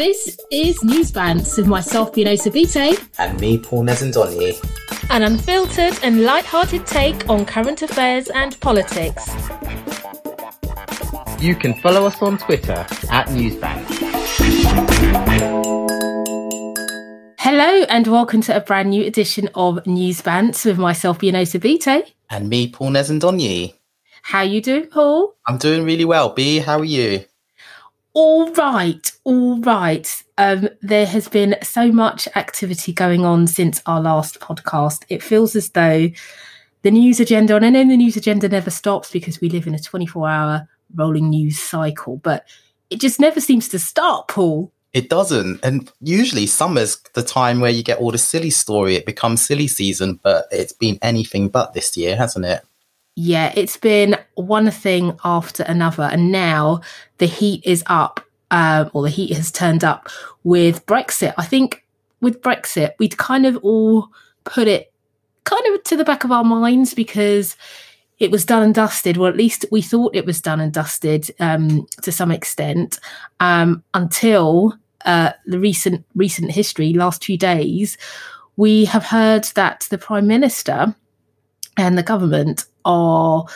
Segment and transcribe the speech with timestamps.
[0.00, 3.06] This is Newsbants with myself, Bino Sabite.
[3.18, 4.56] And me, Paul Nezendonyi.
[5.10, 9.28] An unfiltered and light-hearted take on current affairs and politics.
[11.38, 13.90] You can follow us on Twitter at Newsbants.
[17.38, 22.04] Hello and welcome to a brand new edition of Newsbants with myself, Bino Sabite.
[22.30, 23.74] And me, Paul Nezendonyi.
[24.22, 25.34] How you doing, Paul?
[25.46, 26.30] I'm doing really well.
[26.30, 27.26] B, how are you?
[28.22, 30.24] All right, all right.
[30.36, 35.06] Um, there has been so much activity going on since our last podcast.
[35.08, 36.10] It feels as though
[36.82, 39.74] the news agenda, and I know the news agenda never stops because we live in
[39.74, 42.46] a 24 hour rolling news cycle, but
[42.90, 44.70] it just never seems to stop, Paul.
[44.92, 45.60] It doesn't.
[45.64, 48.96] And usually summer's the time where you get all the silly story.
[48.96, 52.66] It becomes silly season, but it's been anything but this year, hasn't it?
[53.16, 56.04] Yeah, it's been one thing after another.
[56.04, 56.80] And now
[57.18, 60.08] the heat is up, um, or the heat has turned up
[60.44, 61.34] with Brexit.
[61.36, 61.84] I think
[62.20, 64.08] with Brexit, we'd kind of all
[64.44, 64.92] put it
[65.44, 67.56] kind of to the back of our minds because
[68.18, 71.30] it was done and dusted, or at least we thought it was done and dusted
[71.40, 73.00] um, to some extent,
[73.40, 74.74] um, until
[75.06, 77.96] uh, the recent recent history, last few days,
[78.56, 80.94] we have heard that the prime minister
[81.78, 83.46] and the government are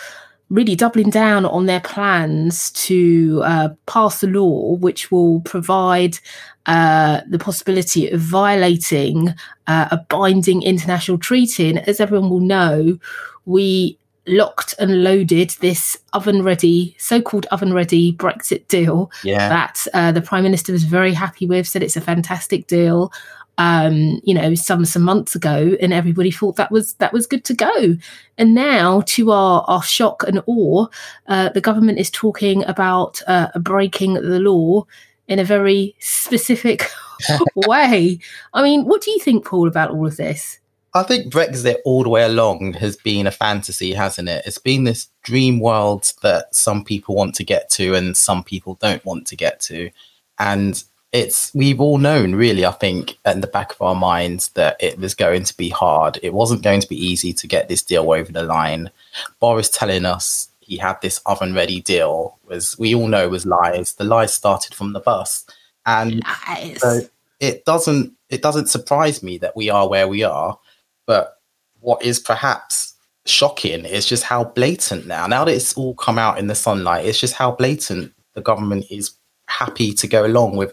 [0.50, 6.18] really doubling down on their plans to uh, pass a law which will provide
[6.66, 9.34] uh, the possibility of violating
[9.66, 11.68] uh, a binding international treaty.
[11.68, 12.98] And as everyone will know,
[13.46, 19.48] we locked and loaded this oven ready, so called oven ready Brexit deal yeah.
[19.48, 23.12] that uh, the Prime Minister was very happy with, said it's a fantastic deal
[23.58, 27.44] um, you know, some some months ago, and everybody thought that was that was good
[27.44, 27.96] to go.
[28.38, 30.86] And now, to our our shock and awe,
[31.28, 34.86] uh, the government is talking about uh, breaking the law
[35.28, 36.90] in a very specific
[37.54, 38.18] way.
[38.52, 40.58] I mean, what do you think, Paul, about all of this?
[40.96, 44.44] I think Brexit all the way along has been a fantasy, hasn't it?
[44.46, 48.76] It's been this dream world that some people want to get to and some people
[48.80, 49.90] don't want to get to.
[50.38, 50.82] And
[51.14, 54.98] it's we've all known really i think in the back of our minds that it
[54.98, 56.18] was going to be hard.
[56.22, 58.90] It wasn't going to be easy to get this deal over the line.
[59.38, 63.94] Boris telling us he had this oven ready deal was we all know was lies.
[63.94, 65.46] The lies started from the bus
[65.86, 66.80] and lies.
[66.80, 67.00] so
[67.38, 70.58] it doesn't it doesn't surprise me that we are where we are.
[71.06, 71.38] But
[71.80, 76.38] what is perhaps shocking is just how blatant now now that it's all come out
[76.38, 79.12] in the sunlight it's just how blatant the government is
[79.46, 80.72] happy to go along with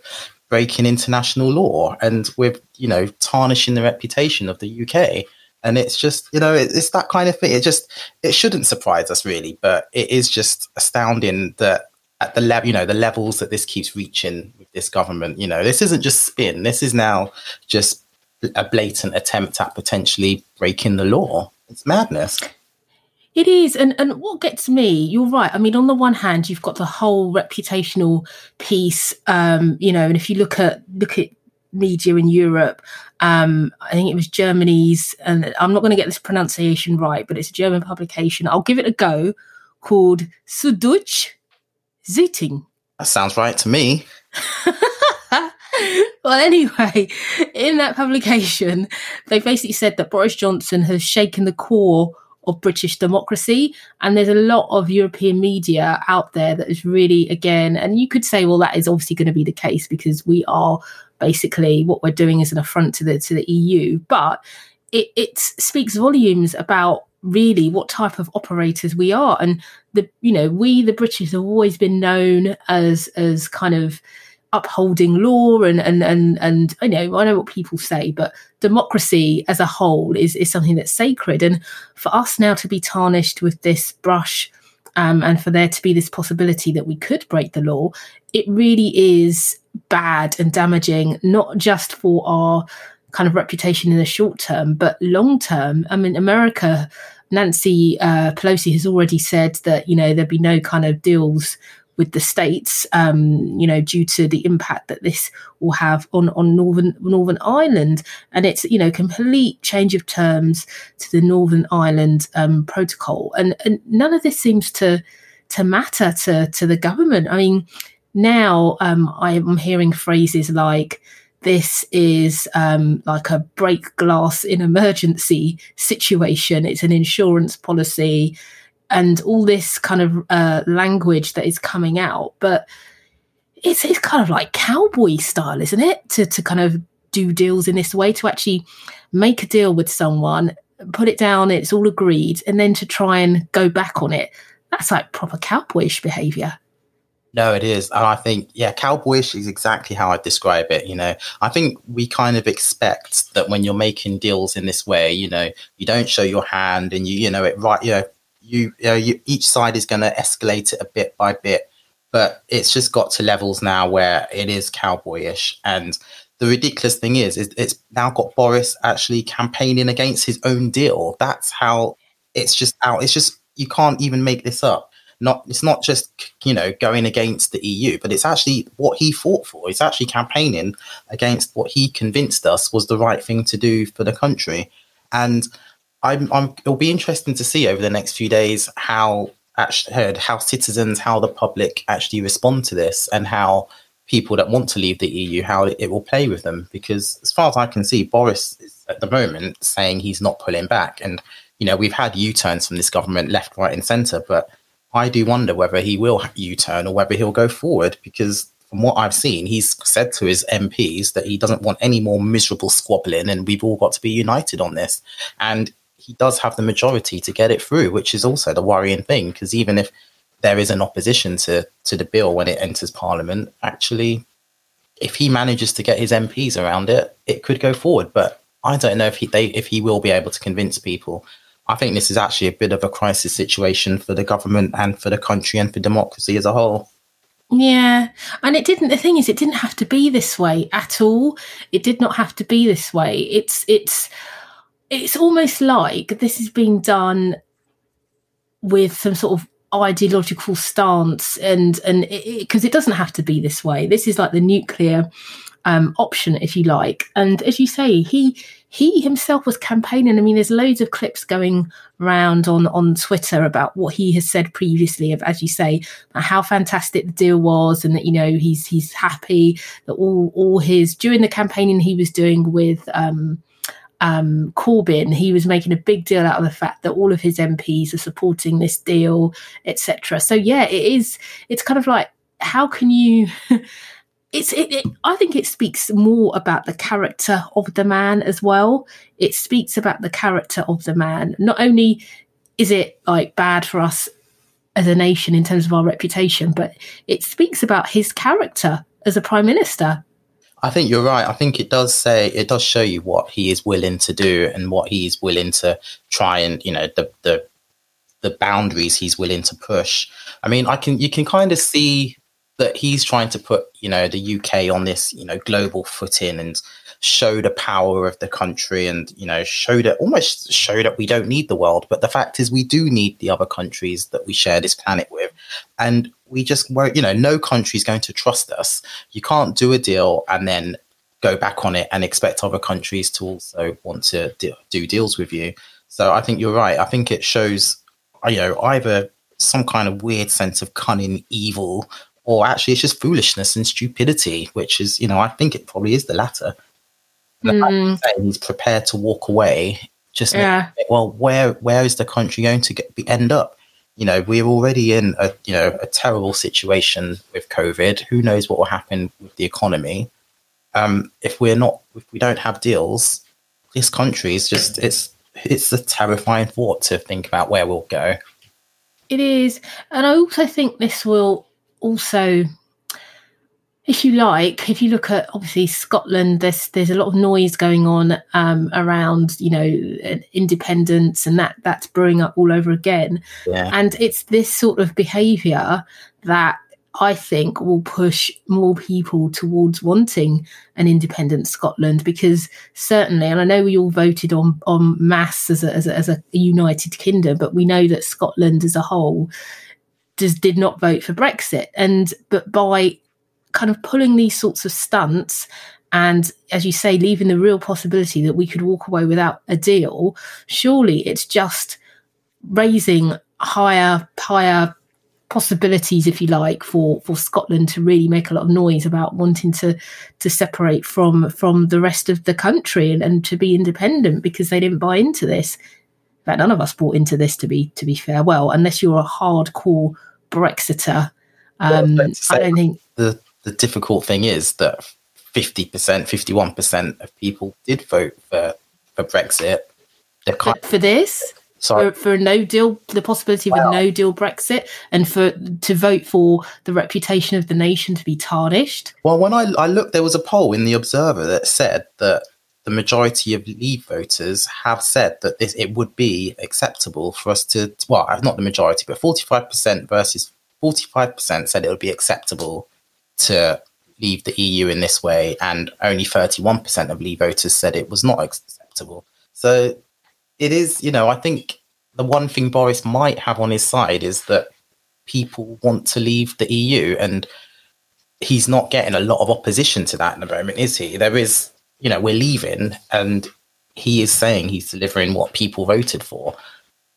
[0.50, 5.26] breaking international law and with you know tarnishing the reputation of the UK.
[5.64, 7.52] And it's just you know it's that kind of thing.
[7.52, 7.92] It just
[8.24, 11.86] it shouldn't surprise us really, but it is just astounding that
[12.20, 15.40] at the level you know the levels that this keeps reaching with this government.
[15.40, 16.64] You know this isn't just spin.
[16.64, 17.32] This is now
[17.68, 18.04] just
[18.56, 21.52] a blatant attempt at potentially breaking the law.
[21.70, 22.40] It's madness.
[23.34, 25.54] It is, and and what gets me, you're right.
[25.54, 28.28] I mean, on the one hand, you've got the whole reputational
[28.58, 31.30] piece, um, you know, and if you look at look at
[31.72, 32.82] media in Europe,
[33.22, 37.26] um, I think it was Germany's, and I'm not going to get this pronunciation right,
[37.26, 38.48] but it's a German publication.
[38.48, 39.34] I'll give it a go,
[39.80, 41.30] called Süddeutsche
[42.06, 42.66] Zeitung.
[43.00, 44.06] That sounds right to me.
[46.24, 47.08] well, anyway,
[47.54, 48.88] in that publication,
[49.28, 52.14] they basically said that Boris Johnson has shaken the core
[52.48, 53.76] of British democracy.
[54.02, 58.08] And there's a lot of European media out there that is really, again, and you
[58.08, 60.80] could say, well, that is obviously going to be the case because we are
[61.20, 64.00] basically what we're doing is an affront to the to the EU.
[64.08, 64.44] But
[64.92, 69.38] it, it speaks volumes about really what type of operators we are.
[69.40, 69.62] And
[69.94, 74.02] the you know, we the British have always been known as as kind of
[74.54, 79.46] upholding law and and and and I know I know what people say, but democracy
[79.48, 81.42] as a whole is is something that's sacred.
[81.42, 81.64] And
[81.96, 84.52] for us now to be tarnished with this brush,
[84.96, 87.92] um, and for there to be this possibility that we could break the law,
[88.34, 89.58] it really is
[89.90, 92.66] bad and damaging, not just for our
[93.12, 95.86] kind of reputation in the short term, but long term.
[95.90, 96.90] I mean, America.
[97.34, 101.58] Nancy uh, Pelosi has already said that you know there'd be no kind of deals
[102.02, 106.30] with the states, um, you know, due to the impact that this will have on
[106.30, 108.02] on Northern Northern Ireland,
[108.32, 110.66] and it's you know complete change of terms
[110.98, 115.04] to the Northern Ireland um, Protocol, and, and none of this seems to
[115.50, 117.28] to matter to to the government.
[117.30, 117.68] I mean,
[118.16, 121.04] now um, I'm hearing phrases like
[121.42, 126.66] this is um, like a break glass in emergency situation.
[126.66, 128.36] It's an insurance policy
[128.92, 132.34] and all this kind of uh, language that is coming out.
[132.40, 132.68] But
[133.64, 136.08] it's it's kind of like cowboy style, isn't it?
[136.10, 138.66] To to kind of do deals in this way, to actually
[139.12, 140.56] make a deal with someone,
[140.94, 144.32] put it down, it's all agreed, and then to try and go back on it.
[144.72, 146.58] That's like proper cowboyish behavior.
[147.34, 147.90] No, it is.
[147.92, 150.86] And I think, yeah, cowboyish is exactly how I describe it.
[150.88, 154.86] You know, I think we kind of expect that when you're making deals in this
[154.86, 157.92] way, you know, you don't show your hand and you, you know, it right, you
[157.92, 158.04] know,
[158.52, 161.70] you, you, know, you each side is going to escalate it a bit by bit.
[162.12, 165.56] But it's just got to levels now where it is cowboyish.
[165.64, 165.98] And
[166.40, 171.16] the ridiculous thing is, is it's now got Boris actually campaigning against his own deal.
[171.20, 171.96] That's how
[172.34, 173.02] it's just out.
[173.02, 177.06] It's just, you can't even make this up not it's not just you know going
[177.06, 179.70] against the EU, but it's actually what he fought for.
[179.70, 180.76] It's actually campaigning
[181.10, 184.70] against what he convinced us was the right thing to do for the country.
[185.12, 185.48] And
[186.04, 190.38] I'm, I'm it'll be interesting to see over the next few days how actually how
[190.40, 193.68] citizens, how the public actually respond to this, and how
[194.08, 196.68] people that want to leave the EU, how it will play with them.
[196.72, 200.40] Because as far as I can see, Boris is at the moment saying he's not
[200.40, 201.22] pulling back, and
[201.60, 204.50] you know we've had U-turns from this government, left, right, and centre, but
[204.94, 208.82] I do wonder whether he will U turn or whether he'll go forward because from
[208.82, 212.70] what I've seen, he's said to his MPs that he doesn't want any more miserable
[212.70, 215.02] squabbling and we've all got to be united on this.
[215.40, 219.04] And he does have the majority to get it through, which is also the worrying
[219.04, 219.92] thing because even if
[220.42, 224.26] there is an opposition to, to the bill when it enters Parliament, actually,
[225.00, 228.12] if he manages to get his MPs around it, it could go forward.
[228.14, 231.26] But I don't know if he they, if he will be able to convince people
[231.72, 235.00] I think this is actually a bit of a crisis situation for the government and
[235.00, 236.90] for the country and for democracy as a whole.
[237.50, 238.10] Yeah,
[238.44, 238.90] and it didn't.
[238.90, 241.38] The thing is, it didn't have to be this way at all.
[241.72, 243.20] It did not have to be this way.
[243.20, 244.10] It's it's
[244.92, 247.38] it's almost like this is being done
[248.62, 253.24] with some sort of ideological stance, and and because it, it, it doesn't have to
[253.24, 253.88] be this way.
[253.88, 255.10] This is like the nuclear
[255.64, 257.06] um, option, if you like.
[257.16, 260.18] And as you say, he he himself was campaigning.
[260.18, 261.72] I mean, there's loads of clips going
[262.02, 265.84] around on on Twitter about what he has said previously of, as you say,
[266.16, 270.60] how fantastic the deal was, and that you know he's he's happy that all all
[270.60, 272.90] his during the campaigning he was doing with.
[272.94, 273.42] Um,
[274.02, 277.22] um, Corbyn, he was making a big deal out of the fact that all of
[277.22, 279.34] his MPs are supporting this deal,
[279.66, 280.20] etc.
[280.20, 281.18] So yeah, it is.
[281.48, 282.10] It's kind of like
[282.42, 283.28] how can you
[284.32, 288.42] it's it, it, i think it speaks more about the character of the man as
[288.42, 292.04] well it speaks about the character of the man not only
[292.58, 294.10] is it like bad for us
[294.76, 296.74] as a nation in terms of our reputation but
[297.08, 300.04] it speaks about his character as a prime minister
[300.64, 301.28] i think you're right.
[301.28, 304.52] I think it does say it does show you what he is willing to do
[304.54, 305.80] and what he is willing to
[306.10, 307.46] try and you know the the
[308.22, 310.08] the boundaries he's willing to push.
[310.44, 312.18] I mean i can you can kind of see
[312.62, 316.40] that he's trying to put, you know, the UK on this, you know, global footing
[316.40, 316.62] and
[317.02, 321.08] show the power of the country and, you know, show that almost show that we
[321.08, 321.88] don't need the world.
[321.90, 325.08] But the fact is we do need the other countries that we share this planet
[325.10, 325.32] with.
[325.80, 328.84] And we just won't, you know, no country is going to trust us.
[329.12, 330.78] You can't do a deal and then
[331.22, 335.18] go back on it and expect other countries to also want to do, do deals
[335.18, 335.54] with you.
[335.88, 336.78] So I think you're right.
[336.78, 337.78] I think it shows,
[338.28, 339.10] you know, either
[339.40, 341.90] some kind of weird sense of cunning evil
[342.26, 345.96] or actually it's just foolishness and stupidity, which is, you know, I think it probably
[345.96, 346.56] is the latter.
[347.44, 348.00] Mm.
[348.22, 349.80] he's prepared to walk away.
[350.14, 350.70] Just yeah.
[350.90, 353.58] well, where where is the country going to get, end up?
[353.96, 358.02] You know, we're already in a you know a terrible situation with COVID.
[358.10, 360.10] Who knows what will happen with the economy?
[360.74, 363.22] Um, if we're not, if we don't have deals,
[363.74, 368.16] this country is just it's it's a terrifying thought to think about where we'll go.
[369.10, 371.48] It is, and I also think this will
[371.80, 372.46] also
[373.86, 377.56] if you like, if you look at obviously Scotland, there's there's a lot of noise
[377.56, 379.64] going on um, around you know
[380.34, 383.22] independence, and that that's brewing up all over again.
[383.48, 383.70] Yeah.
[383.74, 385.84] And it's this sort of behaviour
[386.24, 386.60] that
[387.00, 390.46] I think will push more people towards wanting
[390.76, 395.64] an independent Scotland because certainly, and I know we all voted on on mass as
[395.64, 399.30] a, as a, as a united kingdom, but we know that Scotland as a whole
[400.18, 401.68] just did not vote for Brexit.
[401.76, 403.00] And but by
[403.52, 405.48] kind of pulling these sorts of stunts
[405.92, 409.58] and as you say leaving the real possibility that we could walk away without a
[409.58, 410.16] deal
[410.48, 411.78] surely it's just
[412.50, 414.76] raising higher higher
[415.30, 419.16] possibilities if you like for for Scotland to really make a lot of noise about
[419.16, 419.78] wanting to
[420.20, 424.50] to separate from from the rest of the country and, and to be independent because
[424.50, 427.70] they didn't buy into this in fact none of us bought into this to be
[427.76, 429.96] to be fair well unless you're a hardcore
[430.32, 431.12] Brexiter.
[431.60, 432.00] Um,
[432.32, 434.80] I don't think the the difficult thing is that
[435.34, 438.54] 50%, 51% of people did vote for,
[438.96, 439.60] for Brexit.
[440.26, 441.34] They're for this?
[441.58, 441.92] Sorry.
[441.92, 445.76] For, for a no deal, the possibility of a no deal Brexit, and for to
[445.76, 448.94] vote for the reputation of the nation to be tarnished.
[449.04, 452.24] Well, when I, I looked, there was a poll in the Observer that said that
[452.64, 457.44] the majority of Leave voters have said that this, it would be acceptable for us
[457.46, 460.32] to, well, not the majority, but 45% versus
[460.64, 462.68] 45% said it would be acceptable
[463.28, 463.62] to
[464.02, 468.04] leave the EU in this way, and only 31% of Leave voters said it was
[468.04, 469.06] not acceptable.
[469.34, 469.76] So
[470.40, 471.60] it is, you know, I think
[471.96, 474.48] the one thing Boris might have on his side is that
[475.06, 477.28] people want to leave the EU, and
[478.20, 480.98] he's not getting a lot of opposition to that in the moment, is he?
[480.98, 481.52] There is
[481.82, 483.28] you know, we're leaving, and
[483.76, 486.38] he is saying he's delivering what people voted for.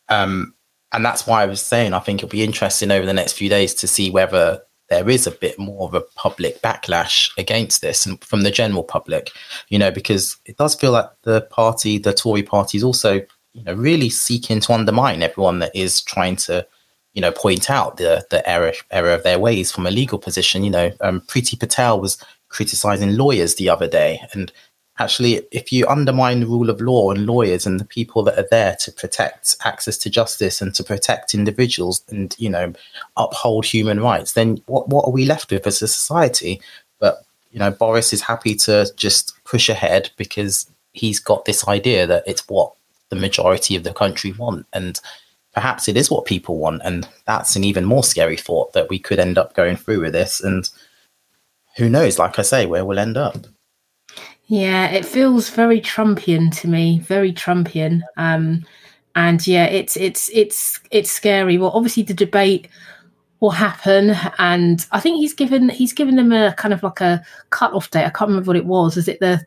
[0.07, 0.53] Um,
[0.93, 3.49] and that's why I was saying I think it'll be interesting over the next few
[3.49, 8.05] days to see whether there is a bit more of a public backlash against this
[8.05, 9.31] and from the general public,
[9.69, 13.21] you know, because it does feel like the party, the Tory party, is also,
[13.53, 16.65] you know, really seeking to undermine everyone that is trying to,
[17.13, 20.63] you know, point out the the error error of their ways from a legal position.
[20.63, 22.17] You know, um, Priti Patel was
[22.49, 24.51] criticizing lawyers the other day, and
[24.99, 28.47] actually, if you undermine the rule of law and lawyers and the people that are
[28.49, 32.73] there to protect access to justice and to protect individuals and you know
[33.17, 36.61] uphold human rights, then what what are we left with as a society?
[36.99, 42.07] But you know, Boris is happy to just push ahead because he's got this idea
[42.07, 42.73] that it's what
[43.09, 44.99] the majority of the country want, and
[45.53, 48.99] perhaps it is what people want, and that's an even more scary thought that we
[48.99, 50.69] could end up going through with this and.
[51.77, 52.17] Who knows?
[52.17, 53.35] Like I say, where we'll end up.
[54.47, 58.01] Yeah, it feels very Trumpian to me, very Trumpian.
[58.17, 58.63] Um,
[59.15, 61.57] and yeah, it's it's it's it's scary.
[61.57, 62.67] Well, obviously the debate
[63.39, 67.23] will happen, and I think he's given he's given them a kind of like a
[67.49, 68.05] cut off date.
[68.05, 68.97] I can't remember what it was.
[68.97, 69.43] Is it the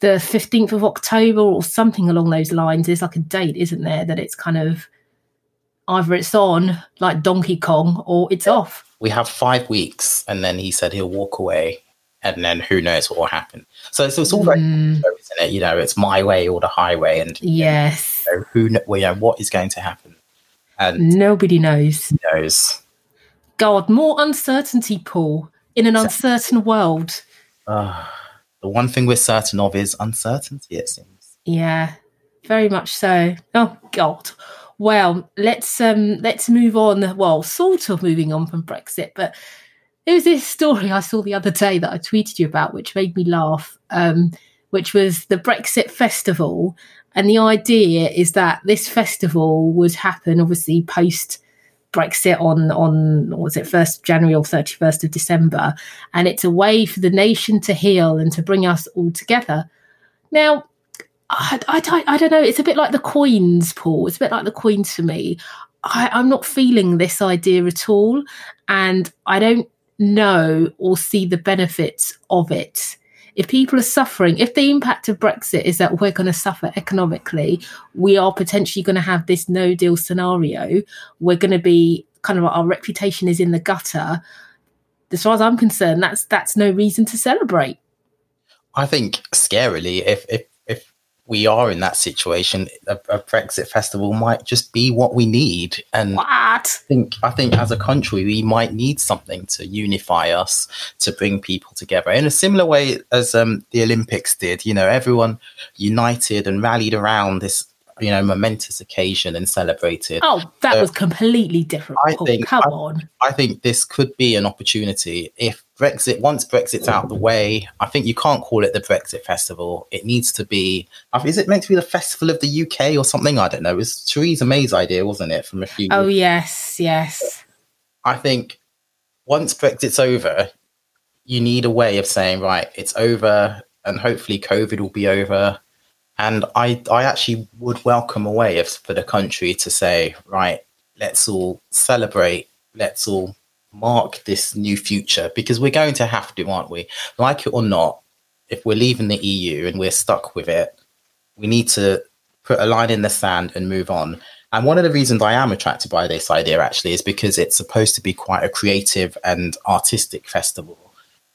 [0.00, 2.86] the fifteenth of October or something along those lines?
[2.86, 4.04] There's like a date, isn't there?
[4.04, 4.88] That it's kind of
[5.86, 8.84] either it's on like Donkey Kong or it's off.
[9.00, 11.82] We have five weeks, and then he said he'll walk away
[12.36, 13.66] and then who knows what will happen.
[13.90, 14.96] So, so it's all very, mm.
[14.98, 15.50] isn't it?
[15.50, 19.06] You know, it's my way or the highway, and yes, you know, who well, you
[19.06, 20.16] know what is going to happen,
[20.78, 22.12] and nobody knows.
[22.32, 22.82] Knows.
[23.56, 27.22] God, more uncertainty, Paul, in an uncertain world.
[27.66, 28.06] Uh,
[28.62, 30.76] the one thing we're certain of is uncertainty.
[30.76, 31.36] It seems.
[31.44, 31.94] Yeah,
[32.46, 33.34] very much so.
[33.54, 34.30] Oh God.
[34.78, 37.16] Well, let's um let's move on.
[37.16, 39.34] Well, sort of moving on from Brexit, but
[40.08, 42.94] there was this story I saw the other day that I tweeted you about, which
[42.94, 44.32] made me laugh, um,
[44.70, 46.78] which was the Brexit Festival.
[47.14, 51.44] And the idea is that this festival would happen, obviously, post
[51.92, 55.74] Brexit on on was it first January or thirty first of December,
[56.14, 59.68] and it's a way for the nation to heal and to bring us all together.
[60.30, 60.64] Now,
[61.28, 62.42] I, I, I don't know.
[62.42, 64.06] It's a bit like the Queens, Paul.
[64.06, 65.36] It's a bit like the Queens for me.
[65.84, 68.22] I, I'm not feeling this idea at all,
[68.68, 72.96] and I don't know or see the benefits of it.
[73.34, 76.72] If people are suffering, if the impact of Brexit is that we're going to suffer
[76.74, 77.60] economically,
[77.94, 80.82] we are potentially going to have this no deal scenario.
[81.20, 84.22] We're going to be kind of our reputation is in the gutter.
[85.12, 87.78] As far as I'm concerned, that's that's no reason to celebrate.
[88.74, 90.42] I think scarily, if if
[91.28, 95.84] we are in that situation, a, a, Brexit festival might just be what we need.
[95.92, 96.26] And what?
[96.26, 100.66] I think I think as a country we might need something to unify us,
[101.00, 104.64] to bring people together in a similar way as um, the Olympics did.
[104.64, 105.38] You know, everyone
[105.76, 107.66] united and rallied around this
[108.00, 110.20] you know momentous occasion and celebrated.
[110.22, 112.00] Oh, that was completely different.
[112.06, 112.46] I think.
[112.46, 113.08] Come I, on.
[113.20, 116.20] I think this could be an opportunity if Brexit.
[116.20, 119.86] Once Brexit's out of the way, I think you can't call it the Brexit Festival.
[119.90, 120.88] It needs to be.
[121.12, 123.38] Uh, is it meant to be the Festival of the UK or something?
[123.38, 123.72] I don't know.
[123.72, 125.46] It was Theresa May's idea, wasn't it?
[125.46, 125.88] From a few.
[125.90, 127.44] Oh yes, yes.
[128.04, 128.58] I think
[129.26, 130.50] once Brexit's over,
[131.24, 135.60] you need a way of saying right, it's over, and hopefully COVID will be over
[136.18, 140.60] and I, I actually would welcome a way of, for the country to say, right,
[140.98, 143.36] let's all celebrate, let's all
[143.72, 146.88] mark this new future because we're going to have to, aren't we?
[147.18, 148.00] Like it or not,
[148.48, 150.80] if we're leaving the EU and we're stuck with it,
[151.36, 152.02] we need to
[152.44, 154.20] put a line in the sand and move on.
[154.52, 157.56] And one of the reasons I am attracted by this idea actually is because it's
[157.56, 160.78] supposed to be quite a creative and artistic festival.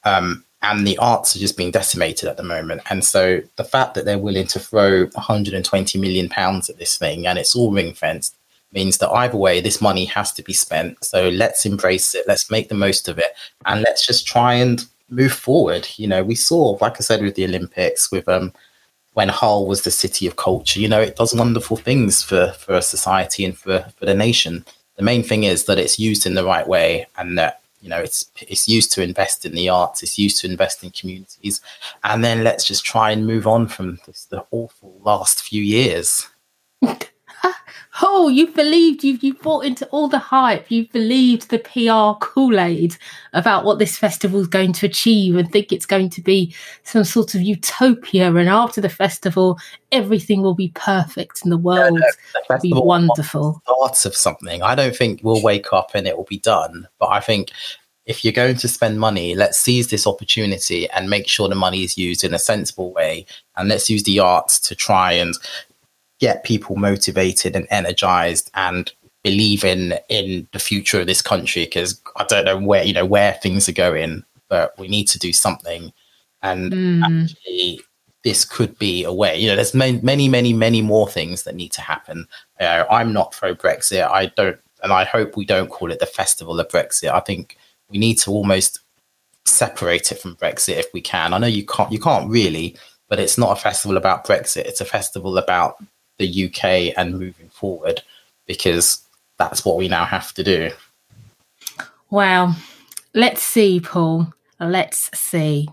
[0.04, 2.82] Um, and the arts are just being decimated at the moment.
[2.90, 7.28] And so the fact that they're willing to throw 120 million pounds at this thing
[7.28, 8.36] and it's all ring fenced
[8.74, 11.04] means that either way, this money has to be spent.
[11.04, 12.26] So let's embrace it.
[12.28, 15.88] Let's make the most of it, and let's just try and move forward.
[15.98, 18.54] You know, we saw, like I said, with the Olympics, with um,
[19.14, 20.80] when Hull was the city of culture.
[20.80, 24.66] You know, it does wonderful things for for a society and for for the nation.
[24.98, 28.00] The main thing is that it's used in the right way, and that you know
[28.00, 30.04] it's it's used to invest in the arts.
[30.04, 31.62] It's used to invest in communities,
[32.04, 36.28] and then let's just try and move on from this the awful last few years.
[38.02, 40.72] Oh, you believed you you bought into all the hype.
[40.72, 42.98] You believed the PR Kool Aid
[43.34, 47.04] about what this festival is going to achieve, and think it's going to be some
[47.04, 48.34] sort of utopia.
[48.34, 49.60] And after the festival,
[49.92, 52.02] everything will be perfect, and the world
[52.50, 53.62] will be wonderful.
[53.66, 54.64] Parts of something.
[54.64, 56.88] I don't think we'll wake up and it will be done.
[56.98, 57.52] But I think
[58.06, 61.84] if you're going to spend money, let's seize this opportunity and make sure the money
[61.84, 63.26] is used in a sensible way.
[63.56, 65.36] And let's use the arts to try and
[66.20, 68.92] get people motivated and energized and
[69.24, 73.06] believe in in the future of this country because I don't know where you know
[73.06, 75.92] where things are going, but we need to do something.
[76.42, 77.24] And mm.
[77.24, 77.82] actually,
[78.24, 79.38] this could be a way.
[79.38, 82.28] You know, there's many, many, many, many more things that need to happen.
[82.60, 84.10] I'm not pro Brexit.
[84.10, 87.12] I don't, and I hope we don't call it the festival of Brexit.
[87.12, 87.58] I think
[87.90, 88.80] we need to almost
[89.46, 91.34] separate it from Brexit if we can.
[91.34, 92.78] I know you can't, you can't really,
[93.10, 94.66] but it's not a festival about Brexit.
[94.66, 95.84] It's a festival about
[96.18, 98.02] the UK and moving forward
[98.46, 99.02] because
[99.38, 100.72] that's what we now have to do.
[102.10, 102.54] Wow.
[103.14, 104.34] Let's see, Paul.
[104.60, 105.68] Let's see.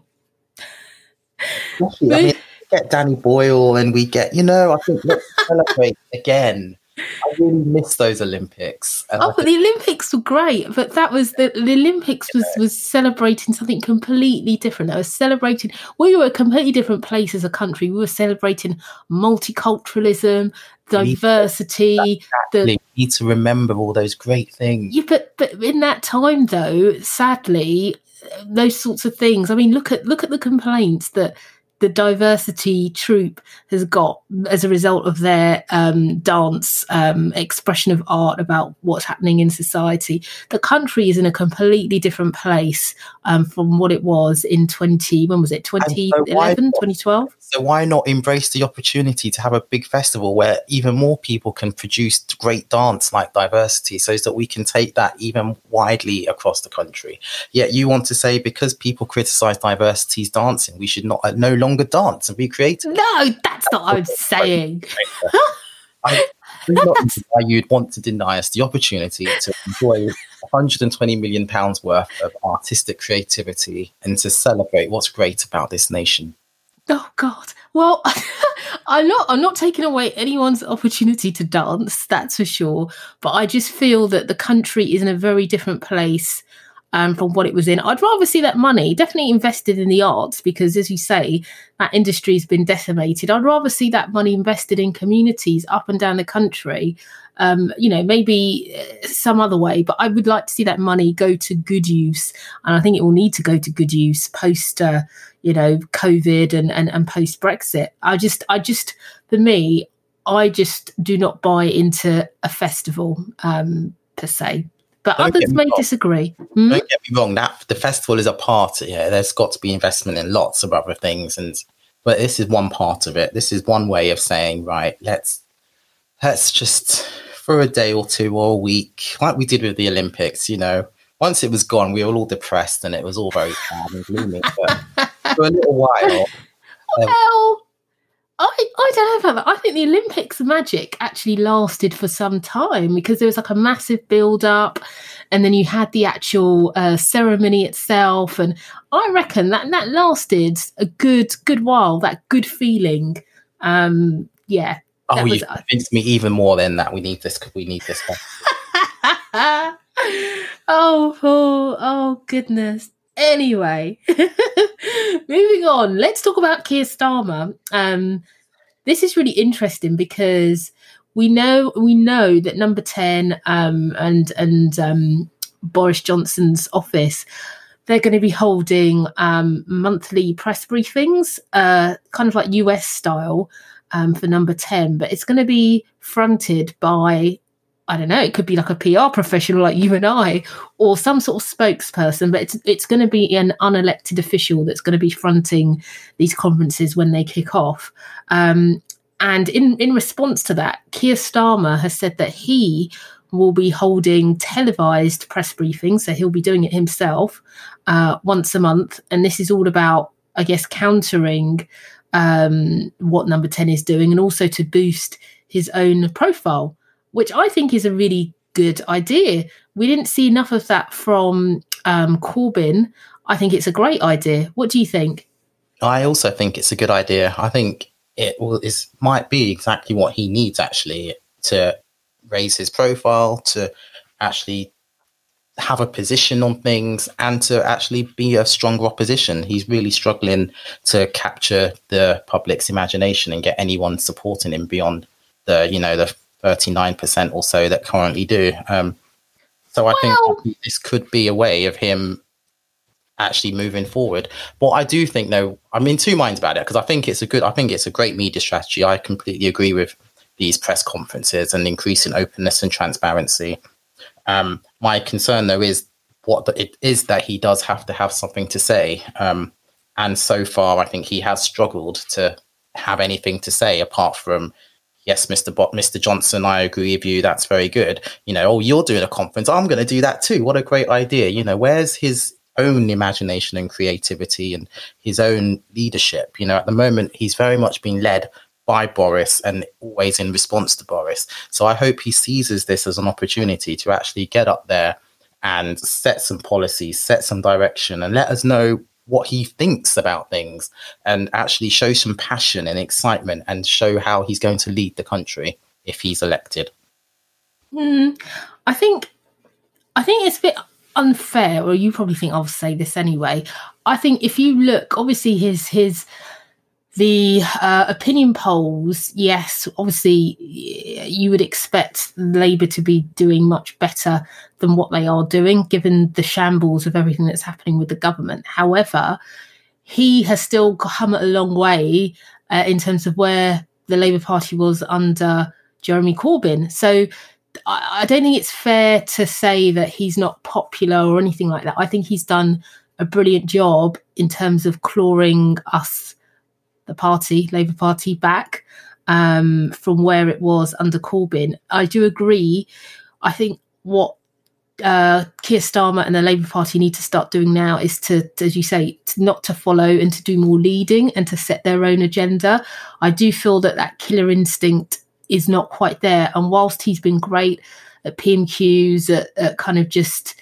[1.40, 2.34] I mean,
[2.70, 6.76] get Danny Boyle and we get, you know, I think let's celebrate again
[7.24, 9.06] I really miss those Olympics.
[9.12, 13.54] oh, but the Olympics were great, but that was the, the Olympics was was celebrating
[13.54, 14.90] something completely different.
[14.90, 15.70] It was celebrating.
[15.98, 17.90] We were a completely different place as a country.
[17.90, 18.80] We were celebrating
[19.10, 20.52] multiculturalism,
[20.88, 22.20] diversity.
[22.52, 22.76] Exactly.
[22.76, 24.94] The, need to remember all those great things.
[24.94, 27.96] Yeah, but but in that time, though, sadly,
[28.44, 29.50] those sorts of things.
[29.50, 31.36] I mean, look at look at the complaints that
[31.80, 38.02] the diversity troupe has got as a result of their um, dance um, expression of
[38.06, 40.22] art about what's happening in society.
[40.50, 45.26] The country is in a completely different place um, from what it was in 20,
[45.26, 47.36] when was it, 2011, so 2012?
[47.40, 51.52] So why not embrace the opportunity to have a big festival where even more people
[51.52, 56.60] can produce great dance like diversity so that we can take that even widely across
[56.60, 57.18] the country?
[57.52, 61.54] Yet you want to say because people criticize diversity's dancing, we should not uh, no
[61.54, 62.92] longer longer dance and be creative.
[62.92, 64.84] No, that's not what I'm saying.
[66.04, 66.26] I
[66.66, 66.96] do not
[67.28, 70.06] why you'd want to deny us the opportunity to enjoy
[70.40, 76.34] 120 million pounds worth of artistic creativity and to celebrate what's great about this nation.
[76.88, 77.52] Oh God!
[77.74, 78.02] Well,
[78.88, 79.26] I'm not.
[79.28, 82.06] I'm not taking away anyone's opportunity to dance.
[82.06, 82.88] That's for sure.
[83.20, 86.42] But I just feel that the country is in a very different place
[86.92, 87.80] um, from what it was in.
[87.80, 91.42] I'd rather see that money definitely invested in the arts because, as you say,
[91.78, 93.30] that industry has been decimated.
[93.30, 96.96] I'd rather see that money invested in communities up and down the country.
[97.36, 100.78] Um, you know, maybe uh, some other way, but I would like to see that
[100.78, 103.92] money go to good use, and I think it will need to go to good
[103.92, 105.02] use post, uh,
[105.40, 107.88] you know, COVID and and, and post Brexit.
[108.02, 108.94] I just, I just,
[109.30, 109.86] for me,
[110.26, 114.66] I just do not buy into a festival um, per se
[115.02, 115.72] but don't others may wrong.
[115.76, 116.34] disagree.
[116.54, 116.70] Hmm?
[116.70, 117.34] Don't get me wrong.
[117.34, 118.80] That the festival is a part.
[118.82, 121.54] Yeah, there's got to be investment in lots of other things, and
[122.04, 123.34] but this is one part of it.
[123.34, 125.42] This is one way of saying, right, let's
[126.22, 129.88] let's just for a day or two or a week, like we did with the
[129.88, 130.48] Olympics.
[130.48, 130.88] You know,
[131.20, 134.04] once it was gone, we were all depressed and it was all very sad and
[134.04, 134.40] gloomy.
[134.56, 136.26] But for a little while,
[137.02, 137.56] um.
[138.42, 139.52] I, I don't know about that.
[139.52, 143.54] I think the Olympics magic actually lasted for some time because there was like a
[143.54, 144.78] massive build up
[145.30, 148.38] and then you had the actual uh, ceremony itself.
[148.38, 148.56] And
[148.92, 153.22] I reckon that that lasted a good, good while, that good feeling.
[153.60, 154.78] Um, yeah.
[155.08, 156.92] Oh, you uh, convinced me even more than that.
[156.92, 157.38] We need this.
[157.38, 158.02] Because we need this.
[159.34, 159.76] oh,
[160.68, 162.90] oh, oh, goodness.
[163.16, 165.98] Anyway, moving on.
[165.98, 167.56] Let's talk about Keir Starmer.
[167.70, 168.22] Um,
[168.86, 170.72] this is really interesting because
[171.14, 175.30] we know we know that number ten um, and and um,
[175.62, 177.24] Boris Johnson's office
[177.86, 183.50] they're going to be holding um, monthly press briefings, uh, kind of like US style
[183.90, 187.38] um, for number 10, but it's going to be fronted by
[187.88, 190.44] I don't know, it could be like a PR professional like you and I,
[190.78, 194.80] or some sort of spokesperson, but it's it's going to be an unelected official that's
[194.80, 195.82] going to be fronting
[196.16, 197.90] these conferences when they kick off.
[199.20, 202.90] And in, in response to that, Keir Starmer has said that he
[203.32, 206.00] will be holding televised press briefings.
[206.00, 207.42] So he'll be doing it himself
[207.86, 209.00] uh, once a month.
[209.10, 211.68] And this is all about, I guess, countering
[212.12, 216.76] um, what Number 10 is doing and also to boost his own profile,
[217.12, 219.44] which I think is a really good idea.
[219.74, 222.92] We didn't see enough of that from um, Corbyn.
[223.26, 224.50] I think it's a great idea.
[224.54, 225.28] What do you think?
[225.82, 227.34] I also think it's a good idea.
[227.38, 227.89] I think
[228.20, 231.76] it will, is might be exactly what he needs actually to
[232.28, 233.72] raise his profile, to
[234.20, 234.72] actually
[235.56, 239.42] have a position on things, and to actually be a stronger opposition.
[239.42, 240.52] He's really struggling
[240.84, 245.06] to capture the public's imagination and get anyone supporting him beyond
[245.46, 248.52] the you know the 39% or so that currently do.
[248.68, 248.96] Um,
[249.72, 252.22] so I well, think this could be a way of him
[253.20, 254.28] actually moving forward.
[254.58, 257.22] But I do think, though, I'm in two minds about it because I think it's
[257.22, 258.84] a good, I think it's a great media strategy.
[258.84, 259.96] I completely agree with
[260.38, 263.58] these press conferences and increasing openness and transparency.
[264.26, 265.86] Um, my concern, though, is
[266.24, 269.02] what the, it is that he does have to have something to say.
[269.18, 269.52] Um,
[269.96, 272.36] and so far, I think he has struggled to
[272.74, 274.54] have anything to say apart from
[275.04, 275.54] yes, Mr.
[275.54, 276.00] Bot, Mr.
[276.00, 277.22] Johnson, I agree with you.
[277.22, 278.00] That's very good.
[278.26, 279.48] You know, oh, you're doing a conference.
[279.48, 280.44] I'm going to do that too.
[280.44, 281.28] What a great idea.
[281.28, 284.68] You know, where's his own imagination and creativity and
[285.00, 286.38] his own leadership?
[286.38, 288.30] You know, at the moment, he's very much being led
[288.66, 291.26] by Boris and always in response to Boris.
[291.50, 294.96] So I hope he seizes this as an opportunity to actually get up there
[295.42, 300.30] and set some policies, set some direction, and let us know what he thinks about
[300.30, 300.70] things
[301.04, 305.02] and actually show some passion and excitement and show how he's going to lead the
[305.02, 306.70] country if he's elected.
[307.74, 308.20] Mm,
[308.66, 309.10] I think
[309.96, 310.56] I think it's a bit
[310.96, 313.44] unfair, or you probably think I'll say this anyway.
[313.86, 316.06] I think if you look, obviously his his
[316.94, 324.26] the uh, opinion polls, yes, obviously you would expect Labour to be doing much better
[324.58, 328.44] than what they are doing, given the shambles of everything that's happening with the government.
[328.46, 329.18] However,
[329.84, 332.14] he has still come a long way
[332.50, 336.70] uh, in terms of where the Labour Party was under Jeremy Corbyn.
[336.70, 337.06] So
[337.66, 341.74] I, don't think it's fair to say that he's not popular or anything like that.
[341.76, 342.62] I think he's done
[342.98, 346.14] a brilliant job in terms of clawing us,
[346.86, 348.64] the party, Labour Party, back
[349.08, 351.54] um, from where it was under Corbyn.
[351.70, 352.68] I do agree.
[353.22, 354.16] I think what
[354.82, 358.56] uh, Keir Starmer and the Labour Party need to start doing now is to, as
[358.56, 361.84] you say, to not to follow and to do more leading and to set their
[361.84, 362.64] own agenda.
[363.00, 366.30] I do feel that that killer instinct is not quite there.
[366.34, 367.60] And whilst he's been great
[368.04, 370.34] at PMQs, at, at kind of just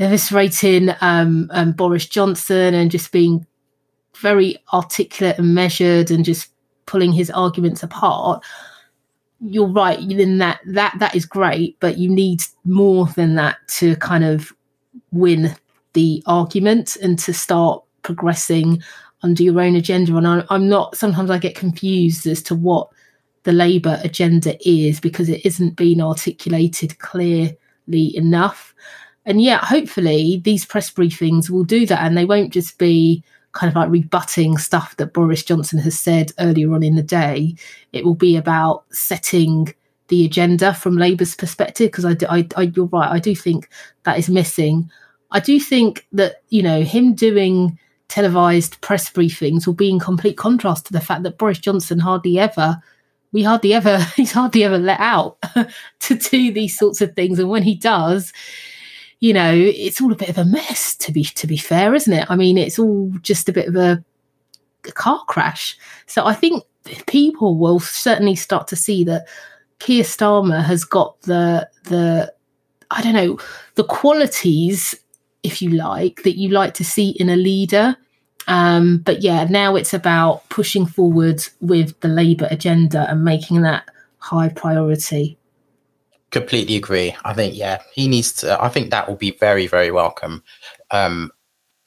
[0.00, 3.46] eviscerating um, um, Boris Johnson and just being
[4.16, 6.50] very articulate and measured and just
[6.86, 8.42] pulling his arguments apart,
[9.40, 13.96] you're right in that that that is great, but you need more than that to
[13.96, 14.52] kind of
[15.10, 15.54] win
[15.94, 18.82] the argument and to start progressing
[19.22, 20.16] under your own agenda.
[20.16, 20.96] And I, I'm not.
[20.96, 22.88] Sometimes I get confused as to what
[23.44, 27.56] the Labour agenda is because it isn't being articulated clearly
[28.16, 28.74] enough.
[29.24, 33.68] And yet, hopefully, these press briefings will do that, and they won't just be kind
[33.68, 37.54] of like rebutting stuff that Boris Johnson has said earlier on in the day.
[37.92, 39.74] It will be about setting
[40.08, 43.10] the agenda from Labour's perspective because I, I, I, you're right.
[43.10, 43.68] I do think
[44.04, 44.90] that is missing.
[45.30, 47.78] I do think that you know him doing
[48.08, 52.38] televised press briefings will be in complete contrast to the fact that Boris Johnson hardly
[52.38, 52.82] ever
[53.32, 55.38] we hardly ever he's hardly ever let out
[56.00, 58.32] to do these sorts of things and when he does
[59.22, 62.12] you know, it's all a bit of a mess to be to be fair, isn't
[62.12, 62.28] it?
[62.28, 64.04] I mean, it's all just a bit of a,
[64.84, 65.78] a car crash.
[66.06, 66.64] So I think
[67.06, 69.28] people will certainly start to see that
[69.78, 72.34] Keir Starmer has got the the
[72.90, 73.38] I don't know
[73.76, 74.92] the qualities,
[75.44, 77.96] if you like, that you like to see in a leader.
[78.46, 83.84] Um, but yeah, now it's about pushing forward with the Labour agenda and making that
[84.18, 85.38] high priority.
[86.30, 87.14] Completely agree.
[87.24, 88.62] I think yeah, he needs to.
[88.62, 90.42] I think that will be very very welcome,
[90.90, 91.30] um,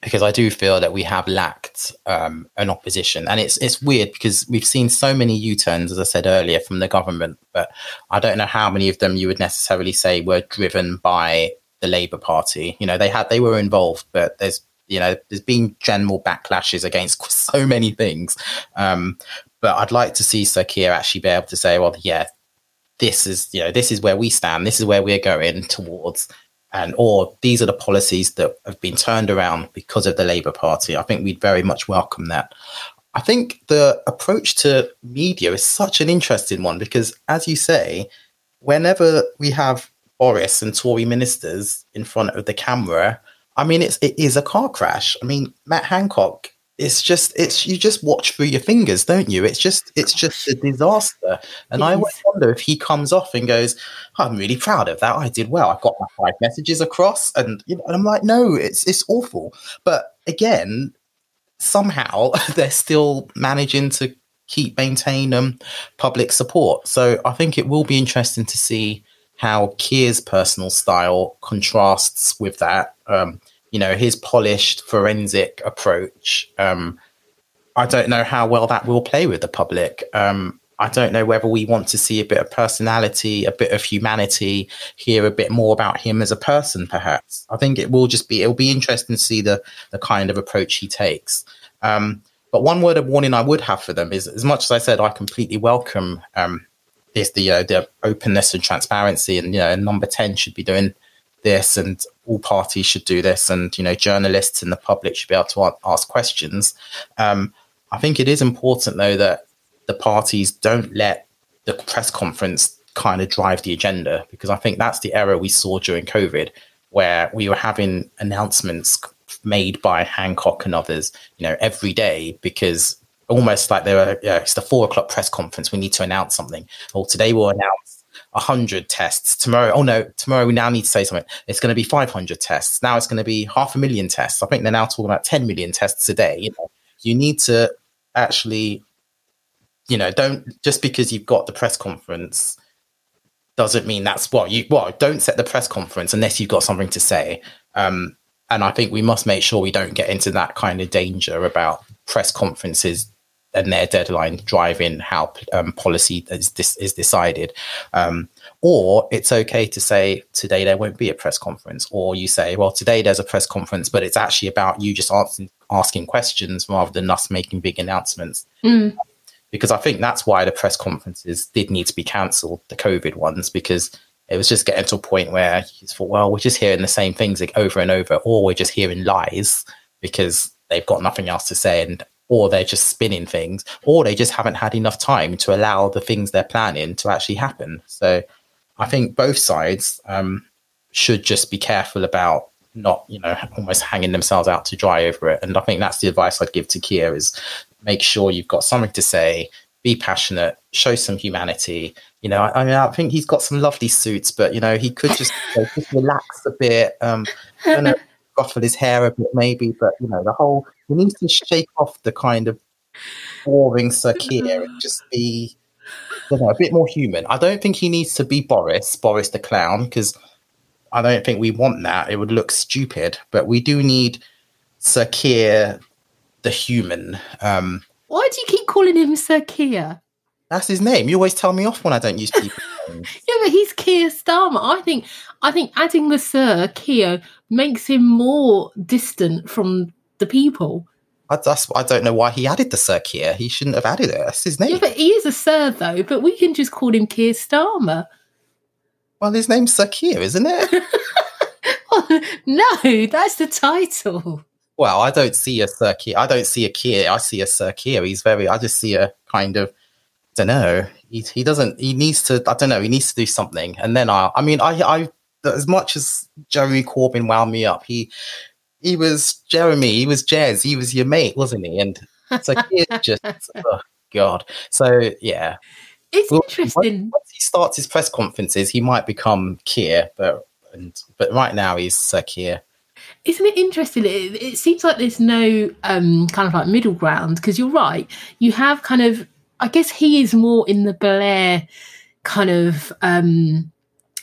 [0.02, 4.12] because I do feel that we have lacked um, an opposition, and it's it's weird
[4.12, 7.72] because we've seen so many U turns, as I said earlier, from the government, but
[8.10, 11.88] I don't know how many of them you would necessarily say were driven by the
[11.88, 12.76] Labour Party.
[12.78, 16.84] You know, they had they were involved, but there's you know there's been general backlashes
[16.84, 18.36] against so many things.
[18.76, 19.18] Um,
[19.60, 22.26] but I'd like to see Sir Keir actually be able to say, well, yeah,
[22.98, 24.66] this is you know this is where we stand.
[24.66, 26.28] This is where we're going towards.
[26.72, 30.52] And or these are the policies that have been turned around because of the labour
[30.52, 30.96] party.
[30.96, 32.52] I think we'd very much welcome that.
[33.14, 38.10] I think the approach to media is such an interesting one because, as you say,
[38.58, 43.18] whenever we have Boris and Tory ministers in front of the camera,
[43.56, 45.16] I mean, it's it is a car crash.
[45.22, 46.48] I mean, Matt Hancock.
[46.78, 49.46] It's just it's you just watch through your fingers, don't you?
[49.46, 51.38] It's just it's just a disaster.
[51.70, 53.76] And I always wonder if he comes off and goes,
[54.18, 55.16] "I'm really proud of that.
[55.16, 55.70] I did well.
[55.70, 59.04] I got my five messages across." And you know, and I'm like, "No, it's it's
[59.08, 60.92] awful." But again,
[61.58, 64.14] somehow they're still managing to
[64.46, 65.58] keep maintain um,
[65.96, 66.86] public support.
[66.86, 69.02] So I think it will be interesting to see
[69.36, 72.94] how Keir's personal style contrasts with that.
[73.06, 76.48] Um, you know, his polished forensic approach.
[76.58, 76.98] Um,
[77.76, 80.04] I don't know how well that will play with the public.
[80.14, 83.72] Um, I don't know whether we want to see a bit of personality, a bit
[83.72, 87.46] of humanity, hear a bit more about him as a person, perhaps.
[87.50, 90.36] I think it will just be, it'll be interesting to see the, the kind of
[90.36, 91.44] approach he takes.
[91.82, 92.22] Um,
[92.52, 94.78] but one word of warning I would have for them is, as much as I
[94.78, 96.66] said, I completely welcome um,
[97.16, 100.94] is the uh, the openness and transparency, and you know, number ten should be doing
[101.42, 105.28] this, and all parties should do this, and you know, journalists and the public should
[105.28, 106.74] be able to ask questions.
[107.18, 107.54] Um,
[107.92, 109.46] I think it is important though that
[109.86, 111.26] the parties don't let
[111.64, 115.48] the press conference kind of drive the agenda, because I think that's the error we
[115.48, 116.50] saw during COVID,
[116.90, 118.98] where we were having announcements
[119.44, 122.96] made by Hancock and others, you know, every day because
[123.28, 125.72] almost like they were, yeah, it's the four o'clock press conference.
[125.72, 126.68] We need to announce something.
[126.94, 129.36] Or today we'll announce 100 tests.
[129.36, 131.26] Tomorrow, oh no, tomorrow we now need to say something.
[131.46, 132.82] It's going to be 500 tests.
[132.82, 134.42] Now it's going to be half a million tests.
[134.42, 136.38] I think they're now talking about 10 million tests a day.
[136.38, 136.70] You know,
[137.02, 137.72] you need to
[138.14, 138.82] actually,
[139.88, 142.58] you know, don't just because you've got the press conference
[143.56, 146.90] doesn't mean that's what you, well, don't set the press conference unless you've got something
[146.90, 147.40] to say.
[147.74, 148.16] Um,
[148.50, 151.44] and I think we must make sure we don't get into that kind of danger
[151.44, 153.10] about press conferences
[153.56, 157.52] and their deadline driving how um, policy is, is decided.
[157.92, 158.28] Um,
[158.60, 162.54] or it's okay to say today there won't be a press conference, or you say,
[162.56, 166.68] well, today there's a press conference, but it's actually about you just asking, asking questions
[166.68, 168.46] rather than us making big announcements.
[168.62, 168.96] Mm.
[169.50, 173.16] Because I think that's why the press conferences did need to be cancelled, the COVID
[173.16, 173.90] ones, because
[174.28, 176.88] it was just getting to a point where you thought, well, we're just hearing the
[176.88, 179.64] same things over and over, or we're just hearing lies
[180.00, 184.14] because they've got nothing else to say, and or they're just spinning things, or they
[184.14, 187.82] just haven't had enough time to allow the things they're planning to actually happen.
[187.86, 188.22] So
[188.78, 190.44] I think both sides um,
[190.90, 195.30] should just be careful about not, you know, almost hanging themselves out to dry over
[195.30, 195.40] it.
[195.42, 197.38] And I think that's the advice I'd give to Keir is
[197.82, 199.48] make sure you've got something to say,
[199.82, 203.60] be passionate, show some humanity, you know, I, I, mean, I think he's got some
[203.60, 206.96] lovely suits, but you know, he could just, you know, just relax a bit.
[207.00, 207.24] Um,
[207.64, 207.94] don't know,
[208.36, 211.68] ruffle his hair a bit, maybe, but you know, the whole he needs to shake
[211.76, 212.60] off the kind of
[213.44, 215.56] boring Sir Keir and just be,
[216.30, 217.26] know, a bit more human.
[217.26, 220.16] I don't think he needs to be Boris, Boris the clown, because
[220.92, 222.10] I don't think we want that.
[222.10, 224.22] It would look stupid, but we do need
[224.78, 225.80] Sir Keir
[226.42, 227.18] the human.
[227.40, 230.00] Um, Why do you keep calling him Sir Keir?
[230.48, 231.08] That's his name.
[231.08, 232.62] You always tell me off when I don't use people.
[232.88, 234.60] yeah, but he's Keir Starmer.
[234.62, 235.04] I think
[235.42, 237.20] I think adding the Sir Keir
[237.50, 240.86] makes him more distant from the people.
[241.28, 243.34] I, that's, I don't know why he added the Sir Keir.
[243.34, 244.18] He shouldn't have added it.
[244.18, 244.70] That's his name.
[244.70, 246.02] Yeah, but he is a Sir though.
[246.02, 248.06] But we can just call him Keir Starmer.
[249.20, 250.82] Well, his name's Sir Keir, isn't it?
[252.46, 254.44] no, that's the title.
[254.76, 256.18] Well, I don't see a Sir Keir.
[256.18, 257.10] I don't see a Keir.
[257.10, 258.04] I see a Sir Keir.
[258.04, 258.46] He's very.
[258.46, 259.72] I just see a kind of
[260.34, 260.86] don't know.
[261.10, 261.80] He, he doesn't.
[261.80, 262.42] He needs to.
[262.46, 262.80] I don't know.
[262.80, 263.78] He needs to do something.
[263.78, 264.30] And then I.
[264.34, 264.80] I mean, I.
[264.80, 265.08] I.
[265.44, 268.10] As much as Jeremy Corbyn wound me up, he.
[268.86, 269.92] He was Jeremy.
[269.92, 270.62] He was Jez.
[270.62, 271.80] He was your mate, wasn't he?
[271.80, 271.98] And
[272.42, 273.20] so he just.
[273.24, 273.80] oh
[274.12, 274.44] God.
[274.70, 275.56] So yeah.
[276.12, 277.10] It's well, interesting.
[277.12, 281.76] Once he starts his press conferences, he might become Keir, but and but right now
[281.76, 282.62] he's Sir Keir.
[283.24, 284.04] Isn't it interesting?
[284.04, 288.08] It, it seems like there's no um, kind of like middle ground because you're right.
[288.38, 289.26] You have kind of
[289.58, 291.66] I guess he is more in the Blair
[292.22, 293.72] kind of um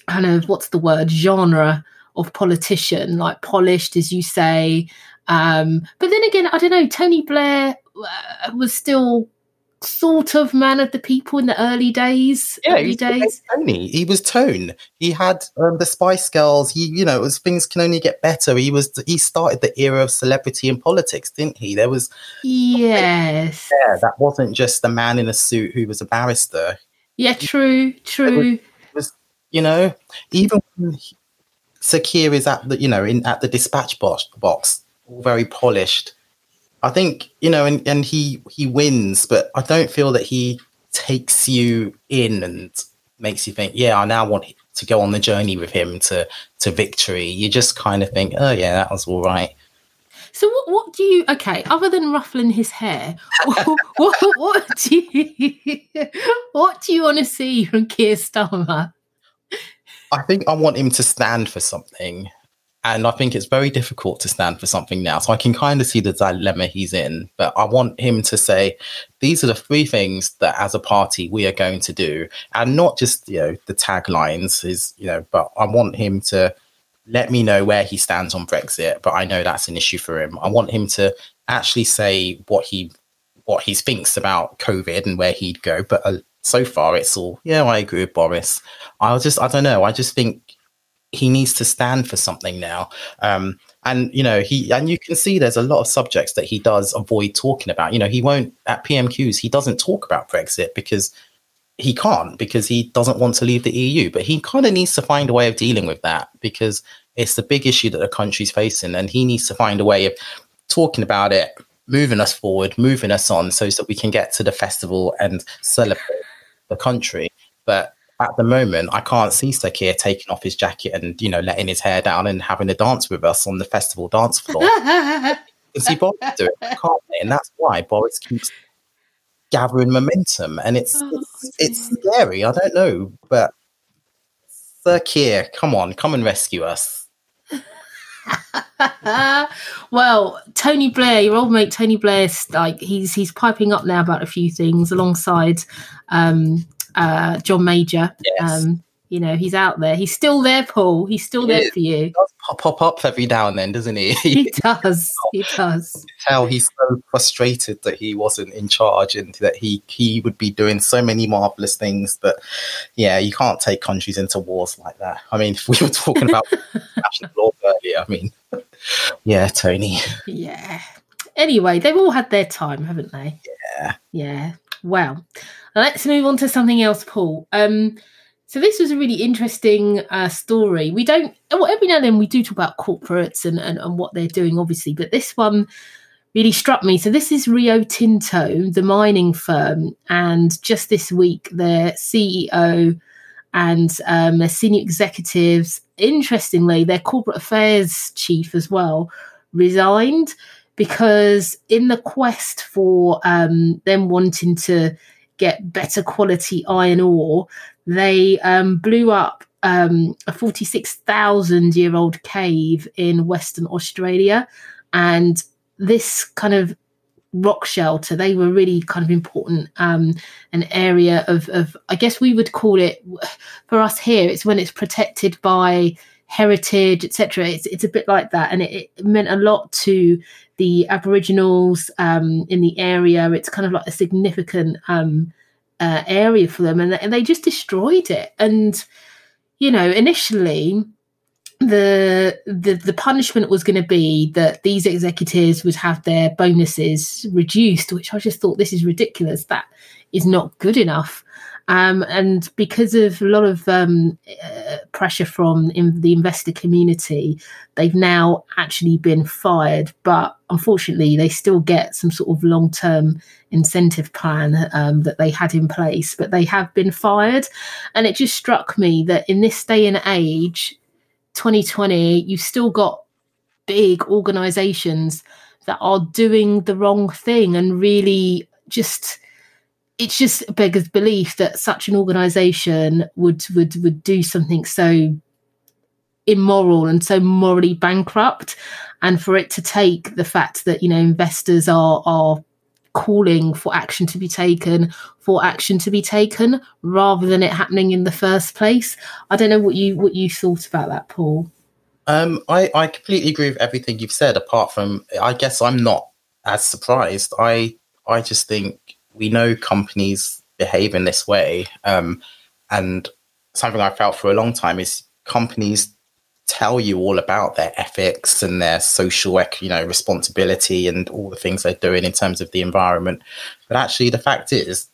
[0.07, 1.83] kind of what's the word genre
[2.15, 4.87] of politician, like polished, as you say.
[5.27, 6.87] Um, but then again, I don't know.
[6.87, 9.29] Tony Blair uh, was still
[9.81, 12.57] sort of man of the people in the early days.
[12.63, 13.41] Yeah, early days.
[13.53, 13.87] Tony.
[13.87, 14.73] He was Tone.
[14.99, 16.71] He had um, the Spice Girls.
[16.71, 18.55] He, you know, it was things can only get better.
[18.57, 18.91] He was.
[19.05, 21.75] He started the era of celebrity in politics, didn't he?
[21.75, 22.09] There was.
[22.43, 23.69] Yes.
[23.87, 26.77] Yeah, that wasn't just a man in a suit who was a barrister.
[27.17, 28.51] Yeah, true, true.
[28.51, 28.59] Was,
[28.93, 29.13] was,
[29.51, 29.93] you know,
[30.31, 30.61] even
[31.99, 36.13] Keir is at the, you know, in at the dispatch box, box all very polished
[36.83, 40.59] I think you know, and, and he he wins, but I don't feel that he
[40.91, 42.71] takes you in and
[43.19, 46.27] makes you think, yeah, I now want to go on the journey with him to
[46.59, 47.25] to victory.
[47.25, 49.55] You just kind of think, oh yeah, that was all right.
[50.33, 51.63] So what, what do you okay?
[51.65, 53.15] Other than ruffling his hair,
[53.45, 55.81] what, what, what do you
[56.51, 58.91] what do you want to see from Keir Starmer?
[60.13, 62.29] I think I want him to stand for something.
[62.85, 65.19] And I think it's very difficult to stand for something now.
[65.19, 67.29] So I can kind of see the dilemma he's in.
[67.37, 68.77] But I want him to say,
[69.21, 72.27] these are the three things that as a party we are going to do.
[72.53, 76.53] And not just, you know, the taglines is, you know, but I want him to
[77.07, 79.01] let me know where he stands on Brexit.
[79.01, 80.37] But I know that's an issue for him.
[80.41, 81.15] I want him to
[81.47, 82.91] actually say what he
[83.45, 85.83] what he thinks about COVID and where he'd go.
[85.83, 87.63] But uh, so far, it's all yeah.
[87.63, 88.61] I agree with Boris.
[88.99, 89.83] I just I don't know.
[89.83, 90.55] I just think
[91.13, 92.89] he needs to stand for something now.
[93.21, 96.45] Um, and you know he and you can see there's a lot of subjects that
[96.45, 97.93] he does avoid talking about.
[97.93, 99.37] You know he won't at PMQs.
[99.37, 101.13] He doesn't talk about Brexit because
[101.77, 104.09] he can't because he doesn't want to leave the EU.
[104.11, 106.83] But he kind of needs to find a way of dealing with that because
[107.15, 110.05] it's the big issue that the country's facing, and he needs to find a way
[110.05, 110.13] of
[110.67, 111.53] talking about it,
[111.87, 115.45] moving us forward, moving us on, so that we can get to the festival and
[115.61, 116.21] celebrate
[116.69, 117.29] the country.
[117.65, 121.29] But at the moment, I can't see Sir Keir taking off his jacket and you
[121.29, 124.39] know letting his hair down and having a dance with us on the festival dance
[124.39, 124.63] floor.
[124.63, 127.19] you see Boris do it, can't they?
[127.21, 128.51] And that's why Boris keeps
[129.51, 132.43] gathering momentum, and it's Oh, it's, it's scary.
[132.43, 133.53] I don't know, but
[134.83, 137.07] Sir Keir, come on, come and rescue us.
[139.91, 144.23] well, Tony Blair, your old mate Tony Blair's like he's he's piping up now about
[144.23, 145.63] a few things alongside
[146.13, 148.15] um, uh, John Major.
[148.39, 148.63] Yes.
[148.63, 149.95] Um, you know, he's out there.
[149.95, 151.05] He's still there, Paul.
[151.05, 151.69] He's still He there is.
[151.71, 151.97] for you.
[151.97, 154.13] He does pop, pop up every now and then, doesn't he?
[154.13, 155.13] He does.
[155.33, 156.03] He does.
[156.27, 160.49] tell he's so frustrated that he wasn't in charge and that he he would be
[160.49, 162.37] doing so many marvelous things but
[162.95, 166.29] yeah you can't take countries into wars like that i mean if we were talking
[166.29, 168.31] about national law earlier i mean
[169.25, 170.79] yeah tony Yeah.
[171.35, 173.39] Anyway, they've all had their time, haven't they?
[173.79, 173.95] Yeah.
[174.11, 174.51] Yeah.
[174.83, 175.25] Well,
[175.75, 177.47] let's move on to something else, Paul.
[177.53, 177.97] Um,
[178.47, 180.91] so this was a really interesting uh, story.
[180.91, 183.97] We don't, well, every now and then we do talk about corporates and, and, and
[183.97, 185.67] what they're doing, obviously, but this one
[186.35, 186.97] really struck me.
[186.97, 192.99] So this is Rio Tinto, the mining firm, and just this week, their CEO
[193.53, 199.09] and um, their senior executives, interestingly, their corporate affairs chief as well,
[199.53, 200.33] resigned
[200.75, 204.95] because in the quest for um, them wanting to
[205.37, 207.47] get better quality iron ore,
[207.85, 214.47] they um, blew up um, a 46,000 year old cave in Western Australia.
[214.93, 215.43] And
[215.77, 216.75] this kind of
[217.33, 220.13] rock shelter, they were really kind of important, um,
[220.51, 223.03] an area of, of, I guess we would call it,
[223.67, 225.95] for us here, it's when it's protected by
[226.27, 227.47] heritage, etc.
[227.47, 228.51] It's, it's a bit like that.
[228.51, 230.21] And it, it meant a lot to
[230.57, 233.31] the Aboriginals um, in the area.
[233.31, 235.33] It's kind of like a significant um,
[235.79, 238.33] uh, area for them, and, and they just destroyed it.
[238.39, 238.83] And
[239.59, 240.83] you know, initially,
[241.59, 247.25] the the the punishment was going to be that these executives would have their bonuses
[247.31, 249.45] reduced, which I just thought this is ridiculous.
[249.45, 249.65] That
[250.11, 251.23] is not good enough.
[251.69, 257.39] Um, and because of a lot of um, uh, pressure from in the investor community,
[257.75, 259.93] they've now actually been fired.
[260.03, 263.21] But unfortunately, they still get some sort of long term
[263.51, 267.47] incentive plan um, that they had in place, but they have been fired.
[267.95, 270.77] And it just struck me that in this day and age,
[271.33, 273.03] 2020, you've still got
[273.67, 275.23] big organizations
[275.65, 279.19] that are doing the wrong thing and really just
[279.97, 285.15] it's just beggars belief that such an organization would would would do something so
[286.25, 288.55] immoral and so morally bankrupt.
[289.01, 292.43] And for it to take the fact that you know investors are are
[292.93, 297.89] calling for action to be taken for action to be taken rather than it happening
[297.89, 298.95] in the first place
[299.31, 301.51] i don't know what you what you thought about that paul.
[302.05, 306.07] Um i i completely agree with everything you've said apart from i guess i'm not
[306.45, 307.33] as surprised.
[307.39, 307.77] I
[308.07, 312.21] i just think we know companies behave in this way um
[312.69, 313.09] and
[313.53, 315.93] something i felt for a long time is companies
[316.47, 321.35] tell you all about their ethics and their social you know responsibility and all the
[321.35, 323.21] things they're doing in terms of the environment.
[323.67, 324.87] But actually the fact is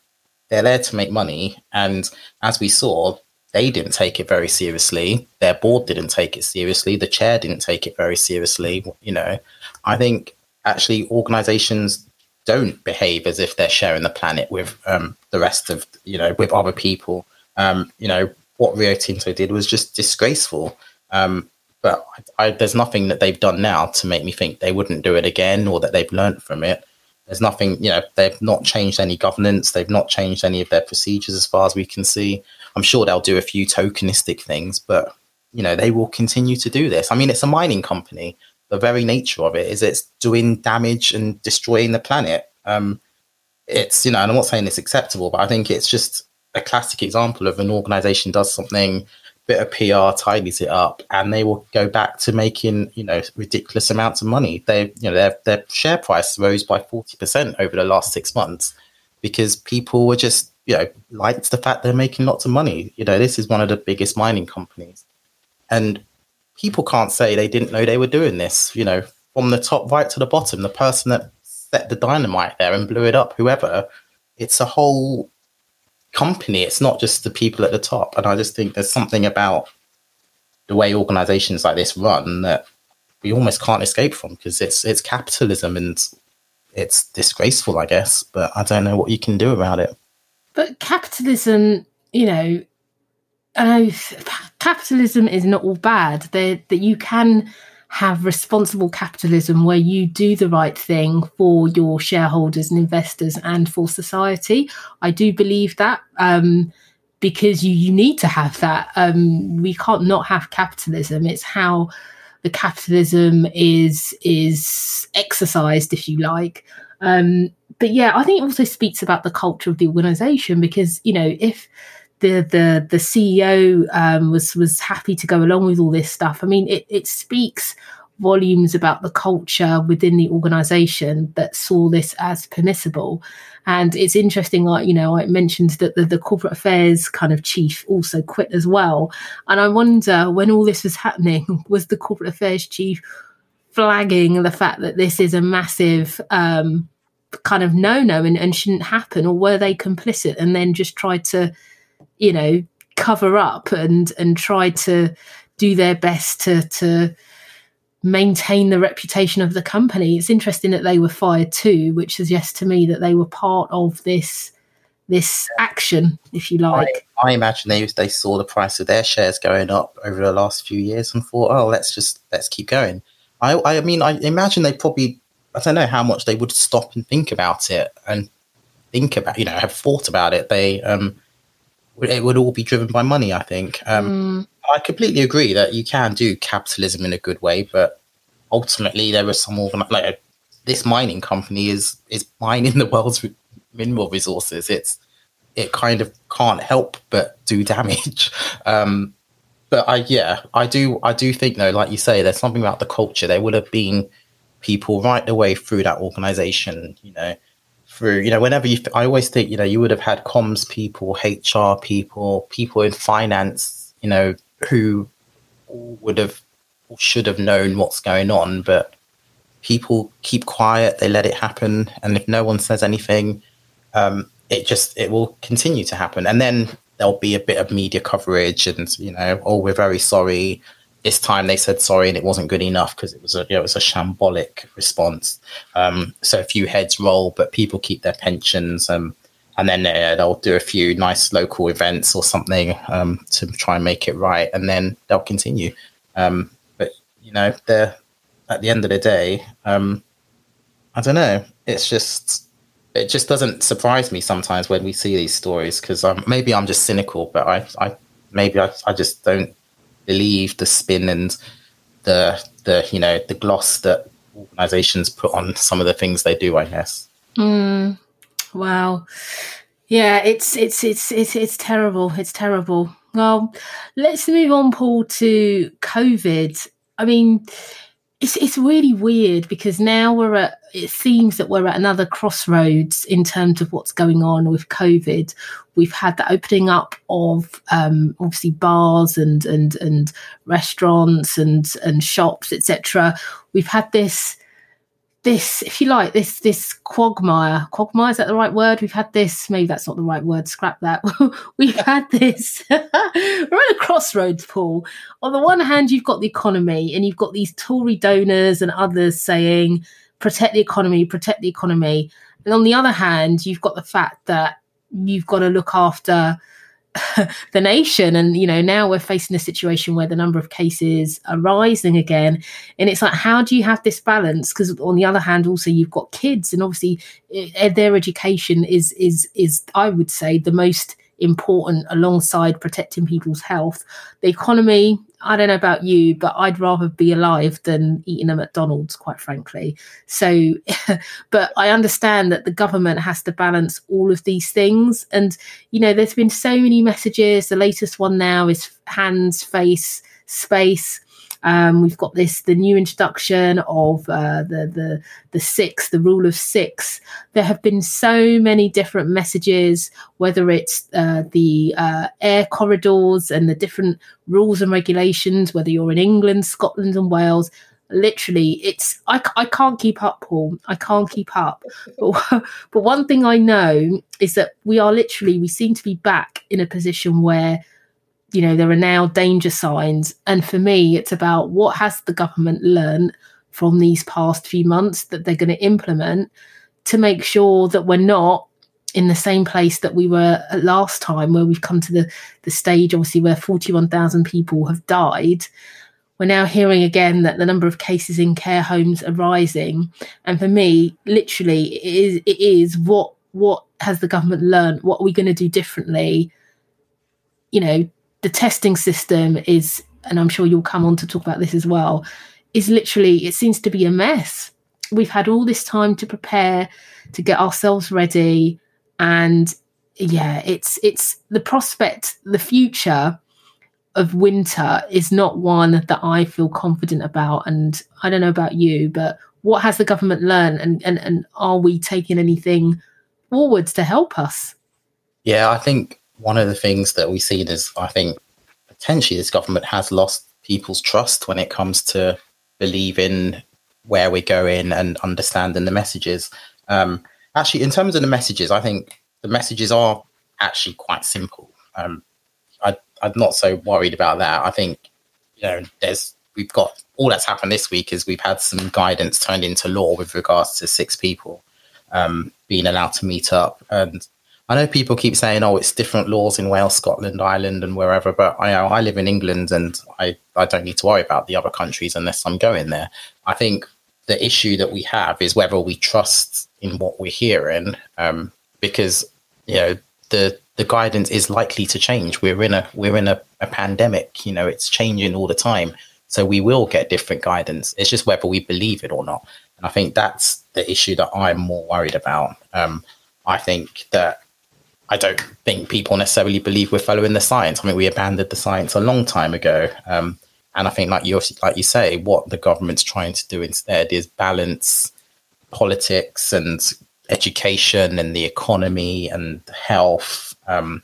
[0.48, 2.08] they're there to make money and
[2.42, 3.18] as we saw
[3.52, 5.28] they didn't take it very seriously.
[5.40, 6.94] Their board didn't take it seriously.
[6.94, 9.38] The chair didn't take it very seriously you know.
[9.84, 12.08] I think actually organizations
[12.50, 16.34] don't behave as if they're sharing the planet with um, the rest of you know
[16.36, 17.24] with other people.
[17.56, 20.76] Um, you know what Rio Tinto did was just disgraceful.
[21.12, 21.48] Um,
[21.82, 22.04] but
[22.38, 25.14] I, I, there's nothing that they've done now to make me think they wouldn't do
[25.14, 26.84] it again or that they've learned from it.
[27.26, 29.72] There's nothing, you know, they've not changed any governance.
[29.72, 32.42] They've not changed any of their procedures as far as we can see.
[32.76, 35.14] I'm sure they'll do a few tokenistic things, but
[35.52, 37.10] you know, they will continue to do this.
[37.10, 38.36] I mean, it's a mining company.
[38.70, 42.46] The very nature of it is it's doing damage and destroying the planet.
[42.64, 43.00] Um,
[43.66, 46.60] it's, you know, and I'm not saying it's acceptable, but I think it's just a
[46.60, 49.06] classic example of an organization does something,
[49.46, 53.22] bit of PR, tidies it up, and they will go back to making, you know,
[53.36, 54.62] ridiculous amounts of money.
[54.66, 58.74] They, you know, their, their share price rose by 40% over the last six months
[59.20, 62.92] because people were just, you know, liked the fact they're making lots of money.
[62.96, 65.04] You know, this is one of the biggest mining companies.
[65.70, 66.04] And
[66.60, 68.74] people can't say they didn't know they were doing this.
[68.76, 69.02] You know,
[69.34, 72.88] from the top right to the bottom, the person that set the dynamite there and
[72.88, 73.88] blew it up, whoever,
[74.36, 75.30] it's a whole
[76.12, 76.62] company.
[76.62, 78.16] It's not just the people at the top.
[78.16, 79.68] And I just think there's something about
[80.66, 82.66] the way organizations like this run that
[83.22, 86.08] we almost can't escape from because it's it's capitalism and
[86.72, 88.22] it's disgraceful, I guess.
[88.22, 89.94] But I don't know what you can do about it.
[90.54, 92.64] But capitalism, you know,
[93.56, 93.90] I know
[94.60, 96.22] capitalism is not all bad.
[96.32, 97.50] That that you can
[97.88, 103.68] have responsible capitalism where you do the right thing for your shareholders and investors and
[103.68, 104.70] for society.
[105.02, 106.72] I do believe that um,
[107.18, 108.90] because you, you need to have that.
[108.94, 111.26] Um, we can't not have capitalism.
[111.26, 111.88] It's how
[112.42, 116.64] the capitalism is is exercised, if you like.
[117.00, 117.50] Um,
[117.80, 121.12] but yeah, I think it also speaks about the culture of the organization because you
[121.12, 121.68] know if
[122.20, 126.42] the the the CEO um, was was happy to go along with all this stuff.
[126.42, 127.74] I mean, it, it speaks
[128.20, 133.22] volumes about the culture within the organization that saw this as permissible.
[133.66, 137.42] And it's interesting, like, you know, I mentioned that the, the corporate affairs kind of
[137.42, 139.10] chief also quit as well.
[139.48, 143.00] And I wonder when all this was happening, was the corporate affairs chief
[143.72, 146.88] flagging the fact that this is a massive um,
[147.44, 149.26] kind of no no and, and shouldn't happen?
[149.26, 151.52] Or were they complicit and then just tried to
[152.20, 152.62] you know
[152.96, 155.12] cover up and and try to
[155.56, 157.14] do their best to to
[158.02, 160.16] maintain the reputation of the company.
[160.16, 163.68] It's interesting that they were fired too, which suggests to me that they were part
[163.72, 164.52] of this
[165.08, 167.08] this action, if you like.
[167.18, 170.32] I, I, imagine they they saw the price of their shares going up over the
[170.32, 173.02] last few years and thought, oh, let's just let's keep going.
[173.40, 175.20] I I mean, I imagine they probably
[175.54, 178.30] I don't know how much they would stop and think about it and
[178.92, 180.48] think about you know have thought about it.
[180.48, 181.20] They um
[182.08, 183.32] it would all be driven by money.
[183.32, 183.80] I think.
[183.86, 184.46] Um, mm.
[184.74, 188.00] I completely agree that you can do capitalism in a good way, but
[188.52, 190.22] ultimately there is some organ- like
[190.64, 193.24] this mining company is is mining the world's
[193.72, 194.70] mineral resources.
[194.70, 194.98] It's
[195.56, 198.30] it kind of can't help but do damage.
[198.66, 199.14] Um,
[199.68, 202.80] but I yeah, I do I do think though, like you say, there's something about
[202.80, 203.26] the culture.
[203.26, 204.08] There would have been
[204.60, 207.34] people right the way through that organization, you know,
[208.00, 210.66] through, you know, whenever you, I always think, you know, you would have had comms
[210.66, 214.34] people, HR people, people in finance, you know,
[214.70, 215.06] who
[215.68, 216.40] would have,
[216.98, 218.94] should have known what's going on, but
[219.60, 221.90] people keep quiet, they let it happen.
[222.02, 223.42] And if no one says anything,
[223.92, 226.26] um, it just, it will continue to happen.
[226.26, 229.98] And then there'll be a bit of media coverage and, you know, oh, we're very
[229.98, 230.62] sorry
[231.02, 233.54] this time they said sorry and it wasn't good enough because it was a you
[233.54, 235.40] know, it was a shambolic response.
[235.74, 238.90] Um, so a few heads roll, but people keep their pensions.
[238.90, 239.14] Um,
[239.58, 243.76] and then uh, they'll do a few nice local events or something um, to try
[243.76, 245.74] and make it right, and then they'll continue.
[246.16, 246.92] Um, but
[247.22, 247.94] you know, they're
[248.48, 250.02] at the end of the day, um,
[250.94, 251.44] I don't know.
[251.66, 252.48] It's just
[252.94, 256.84] it just doesn't surprise me sometimes when we see these stories because maybe I'm just
[256.84, 257.96] cynical, but I, I
[258.32, 259.54] maybe I, I just don't
[260.10, 261.36] believe the spin and
[262.02, 262.20] the
[262.64, 263.98] the you know the gloss that
[264.36, 267.08] organizations put on some of the things they do i guess.
[267.38, 267.96] Mm,
[268.52, 269.06] wow.
[269.86, 272.12] Yeah it's it's it's it's it's terrible.
[272.18, 272.82] It's terrible.
[273.14, 273.54] Well
[273.96, 276.54] let's move on paul to covid.
[276.98, 277.46] I mean
[278.20, 283.04] it's it's really weird because now we're at it seems that we're at another crossroads
[283.06, 285.34] in terms of what's going on with COVID.
[285.74, 290.12] We've had the opening up of um, obviously bars and and and
[290.44, 293.16] restaurants and and shops, etc.
[293.54, 294.36] We've had this
[295.22, 297.66] this, if you like, this this quagmire.
[297.72, 298.80] Quagmire is that the right word?
[298.80, 299.50] We've had this.
[299.50, 300.48] Maybe that's not the right word.
[300.48, 301.02] Scrap that.
[301.58, 302.64] We've had this.
[302.70, 304.86] We're at a crossroads, Paul.
[305.22, 308.70] On the one hand, you've got the economy, and you've got these Tory donors and
[308.70, 309.84] others saying
[310.20, 312.10] protect the economy, protect the economy.
[312.44, 314.56] And on the other hand, you've got the fact that
[314.90, 316.38] you've got to look after
[317.52, 318.16] the nation.
[318.16, 321.96] And, you know, now we're facing a situation where the number of cases are rising
[321.96, 322.42] again.
[322.78, 324.52] And it's like, how do you have this balance?
[324.52, 327.00] Because on the other hand, also you've got kids and obviously
[327.32, 333.42] eh, their education is, is, is, I would say, the most important alongside protecting people's
[333.42, 333.84] health.
[334.22, 338.36] The economy, I don't know about you, but I'd rather be alive than eating a
[338.36, 339.76] McDonald's, quite frankly.
[340.06, 340.54] So,
[341.30, 345.06] but I understand that the government has to balance all of these things.
[345.12, 345.36] And,
[345.72, 347.48] you know, there's been so many messages.
[347.48, 351.00] The latest one now is hands, face, space.
[351.42, 356.26] Um, we've got this the new introduction of uh, the the the six, the rule
[356.26, 357.00] of six.
[357.32, 363.48] There have been so many different messages, whether it's uh, the uh, air corridors and
[363.48, 367.50] the different rules and regulations, whether you're in England, Scotland, and Wales.
[367.92, 370.58] Literally, it's I, I can't keep up, Paul.
[370.66, 371.64] I can't keep up.
[371.98, 375.96] But, but one thing I know is that we are literally we seem to be
[375.96, 377.64] back in a position where
[378.32, 380.14] you know, there are now danger signs.
[380.26, 383.16] And for me, it's about what has the government learned
[383.50, 386.30] from these past few months that they're going to implement
[386.84, 388.46] to make sure that we're not
[388.94, 392.10] in the same place that we were at last time, where we've come to the,
[392.42, 395.46] the stage, obviously, where 41,000 people have died.
[396.18, 399.92] We're now hearing again that the number of cases in care homes are rising.
[400.24, 404.82] And for me, literally, it is, it is what what has the government learned?
[404.82, 406.32] What are we going to do differently?
[407.52, 407.90] You know,
[408.22, 411.66] the testing system is, and I'm sure you'll come on to talk about this as
[411.66, 412.04] well,
[412.54, 414.50] is literally, it seems to be a mess.
[414.92, 416.68] We've had all this time to prepare,
[417.12, 418.58] to get ourselves ready.
[418.98, 419.54] And
[419.96, 423.18] yeah, it's, it's the prospect, the future
[423.94, 427.46] of winter is not one that I feel confident about.
[427.46, 431.24] And I don't know about you, but what has the government learned and, and, and
[431.34, 432.80] are we taking anything
[433.30, 434.54] forwards to help us?
[435.24, 438.18] Yeah, I think one of the things that we've seen is, I think,
[438.68, 442.18] potentially this government has lost people's trust when it comes to
[442.58, 443.42] believing
[443.84, 446.30] where we're going and understanding the messages.
[446.68, 447.02] Um,
[447.34, 450.02] actually, in terms of the messages, I think the messages are
[450.40, 451.50] actually quite simple.
[451.74, 452.02] Um,
[452.62, 454.44] I, I'm not so worried about that.
[454.44, 454.90] I think,
[455.36, 459.18] you know, there's we've got all that's happened this week is we've had some guidance
[459.18, 461.42] turned into law with regards to six people
[461.92, 464.06] um, being allowed to meet up, and
[464.50, 468.12] I know people keep saying, "Oh, it's different laws in Wales, Scotland, Ireland, and wherever,"
[468.12, 471.36] but I I live in England, and I I don't need to worry about the
[471.36, 472.90] other countries unless I'm going there.
[473.26, 473.64] I think
[474.06, 479.04] the issue that we have is whether we trust in what we're hearing, um, because
[479.46, 479.78] you know
[480.08, 482.20] the the guidance is likely to change.
[482.20, 484.26] We're in a we're in a, a pandemic.
[484.26, 485.76] You know, it's changing all the time,
[486.08, 487.72] so we will get different guidance.
[487.78, 489.24] It's just whether we believe it or not.
[489.58, 492.34] And I think that's the issue that I'm more worried about.
[492.52, 492.84] Um,
[493.26, 494.22] I think that
[494.90, 497.60] I don't think people necessarily believe we're following the science.
[497.62, 499.68] I mean, we abandoned the science a long time ago.
[499.86, 500.18] Um,
[500.56, 503.92] and I think, like you like you say, what the government's trying to do instead
[503.92, 504.92] is balance
[505.52, 506.60] politics and
[507.08, 510.34] education and the economy and health.
[510.48, 510.82] Um,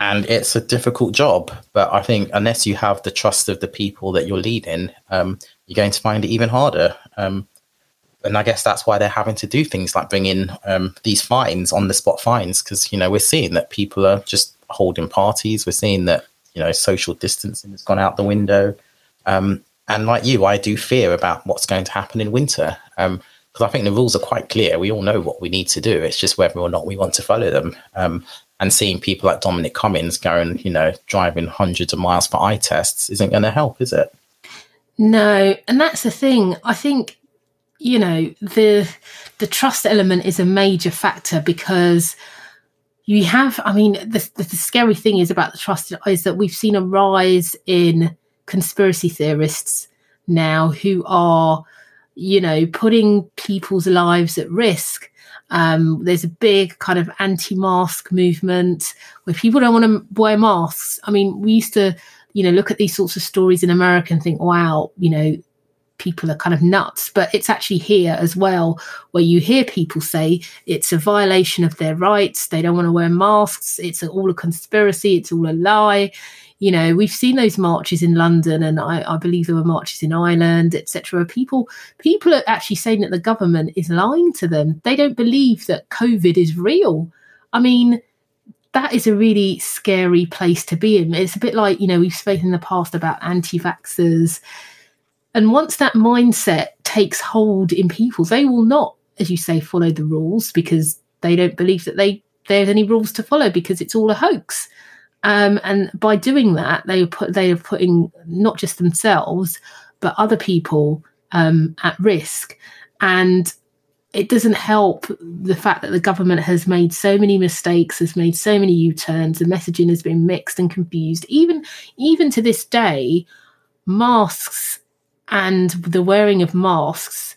[0.00, 3.68] and it's a difficult job, but I think unless you have the trust of the
[3.68, 6.96] people that you're leading, um, you're going to find it even harder.
[7.16, 7.46] Um,
[8.24, 11.22] and I guess that's why they're having to do things like bring in um, these
[11.22, 15.08] fines on the spot fines because you know we're seeing that people are just holding
[15.08, 15.66] parties.
[15.66, 18.74] We're seeing that you know social distancing has gone out the window.
[19.26, 23.06] Um, and like you, I do fear about what's going to happen in winter because
[23.06, 23.22] um,
[23.60, 24.78] I think the rules are quite clear.
[24.78, 26.02] We all know what we need to do.
[26.02, 27.76] It's just whether or not we want to follow them.
[27.94, 28.24] Um,
[28.60, 32.56] and seeing people like Dominic Cummings going, you know, driving hundreds of miles for eye
[32.56, 34.14] tests isn't going to help, is it?
[34.96, 36.56] No, and that's the thing.
[36.64, 37.18] I think
[37.84, 38.88] you know the
[39.38, 42.16] the trust element is a major factor because
[43.04, 46.54] you have i mean the, the, scary thing is about the trust is that we've
[46.54, 48.16] seen a rise in
[48.46, 49.88] conspiracy theorists
[50.26, 51.62] now who are
[52.14, 55.10] you know putting people's lives at risk.
[55.50, 60.98] Um, there's a big kind of anti-mask movement where people don't want to wear masks.
[61.04, 61.94] I mean we used to
[62.32, 65.36] you know look at these sorts of stories in america and think wow you know
[65.98, 68.80] people are kind of nuts, but it's actually here as well,
[69.12, 72.48] where you hear people say it's a violation of their rights.
[72.48, 73.78] They don't want to wear masks.
[73.78, 75.16] It's all a conspiracy.
[75.16, 76.12] It's all a lie.
[76.58, 80.02] You know, we've seen those marches in London, and I, I believe there were marches
[80.02, 81.24] in Ireland, etc.
[81.26, 81.68] People,
[81.98, 84.80] people are actually saying that the government is lying to them.
[84.84, 87.10] They don't believe that COVID is real.
[87.52, 88.00] I mean,
[88.72, 91.14] that is a really scary place to be in.
[91.14, 94.40] It's a bit like, you know, we've spoken in the past about anti vaxxers
[95.34, 99.90] and once that mindset takes hold in people, they will not, as you say, follow
[99.90, 103.94] the rules because they don't believe that they there's any rules to follow because it's
[103.94, 104.68] all a hoax.
[105.22, 109.60] Um, and by doing that, they put they are putting not just themselves
[110.00, 112.58] but other people um, at risk.
[113.00, 113.52] And
[114.12, 118.36] it doesn't help the fact that the government has made so many mistakes, has made
[118.36, 121.24] so many U-turns, the messaging has been mixed and confused.
[121.28, 121.64] Even
[121.96, 123.24] even to this day,
[123.86, 124.78] masks
[125.28, 127.36] and the wearing of masks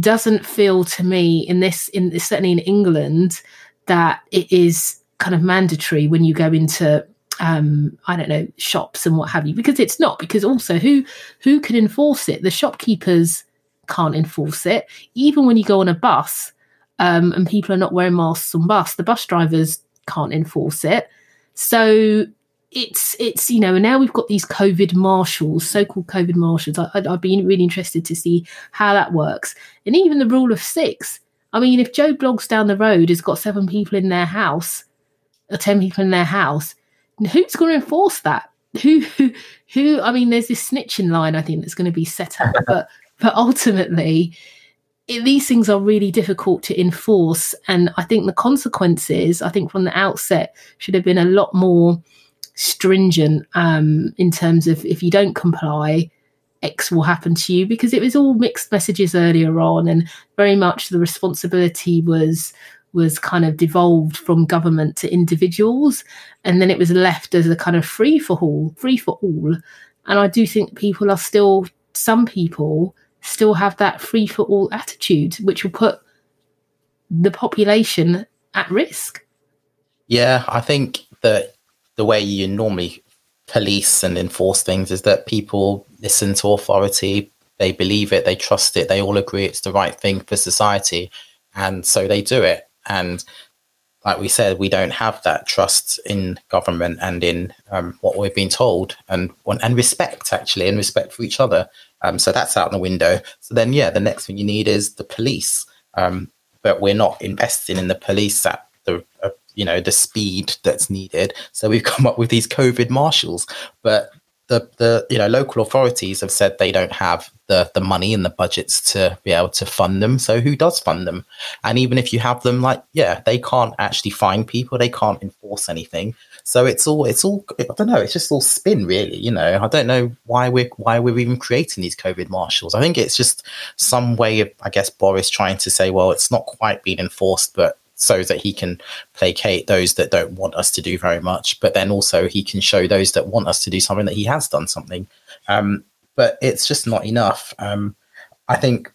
[0.00, 3.40] doesn't feel to me in this in certainly in England
[3.86, 7.06] that it is kind of mandatory when you go into
[7.38, 11.04] um, I don't know shops and what have you because it's not because also who
[11.40, 12.42] who can enforce it?
[12.42, 13.44] The shopkeepers
[13.88, 14.88] can't enforce it.
[15.14, 16.52] Even when you go on a bus
[16.98, 21.08] um, and people are not wearing masks on bus the bus drivers can't enforce it.
[21.54, 22.26] So
[22.72, 26.90] it's it's you know and now we've got these covid marshals so-called covid marshals I,
[26.94, 29.54] I'd, I'd be really interested to see how that works
[29.86, 31.20] and even the rule of six
[31.56, 34.84] I mean, if Joe Bloggs down the road has got seven people in their house,
[35.50, 36.74] or ten people in their house,
[37.32, 38.50] who's going to enforce that?
[38.82, 39.32] Who, who,
[39.72, 40.00] who?
[40.02, 42.88] I mean, there's this snitching line I think that's going to be set up, but
[43.20, 44.36] but ultimately,
[45.08, 49.70] it, these things are really difficult to enforce, and I think the consequences, I think
[49.70, 52.02] from the outset, should have been a lot more
[52.56, 56.10] stringent um, in terms of if you don't comply,
[56.62, 60.56] X will happen to you because it was all mixed messages earlier on, and very
[60.56, 62.52] much the responsibility was
[62.92, 66.02] was kind of devolved from government to individuals,
[66.44, 69.54] and then it was left as a kind of free for all, free for all.
[70.06, 74.68] And I do think people are still some people still have that free for all
[74.72, 76.00] attitude, which will put
[77.10, 79.24] the population at risk.
[80.06, 81.55] Yeah, I think that
[81.96, 83.02] the way you normally
[83.46, 88.76] police and enforce things is that people listen to authority, they believe it, they trust
[88.76, 91.10] it, they all agree it's the right thing for society,
[91.54, 92.68] and so they do it.
[92.86, 93.24] And
[94.04, 98.34] like we said, we don't have that trust in government and in um, what we've
[98.34, 99.32] been told, and
[99.62, 101.68] and respect actually, and respect for each other.
[102.02, 103.20] Um, so that's out the window.
[103.40, 105.66] So then, yeah, the next thing you need is the police.
[105.94, 106.30] Um,
[106.62, 110.88] but we're not investing in the police at the uh, you know the speed that's
[110.88, 111.34] needed.
[111.50, 113.46] So we've come up with these COVID marshals,
[113.82, 114.10] but
[114.48, 118.24] the the you know local authorities have said they don't have the the money and
[118.24, 120.18] the budgets to be able to fund them.
[120.18, 121.24] So who does fund them?
[121.64, 124.78] And even if you have them, like yeah, they can't actually find people.
[124.78, 126.14] They can't enforce anything.
[126.44, 128.00] So it's all it's all I don't know.
[128.00, 129.16] It's just all spin, really.
[129.16, 132.74] You know, I don't know why we're why we're even creating these COVID marshals.
[132.74, 133.44] I think it's just
[133.76, 137.54] some way of I guess Boris trying to say, well, it's not quite being enforced,
[137.54, 138.80] but so that he can
[139.14, 142.60] placate those that don't want us to do very much, but then also he can
[142.60, 145.06] show those that want us to do something that he has done something.
[145.48, 145.82] Um,
[146.14, 147.54] but it's just not enough.
[147.58, 147.96] Um,
[148.48, 148.92] I think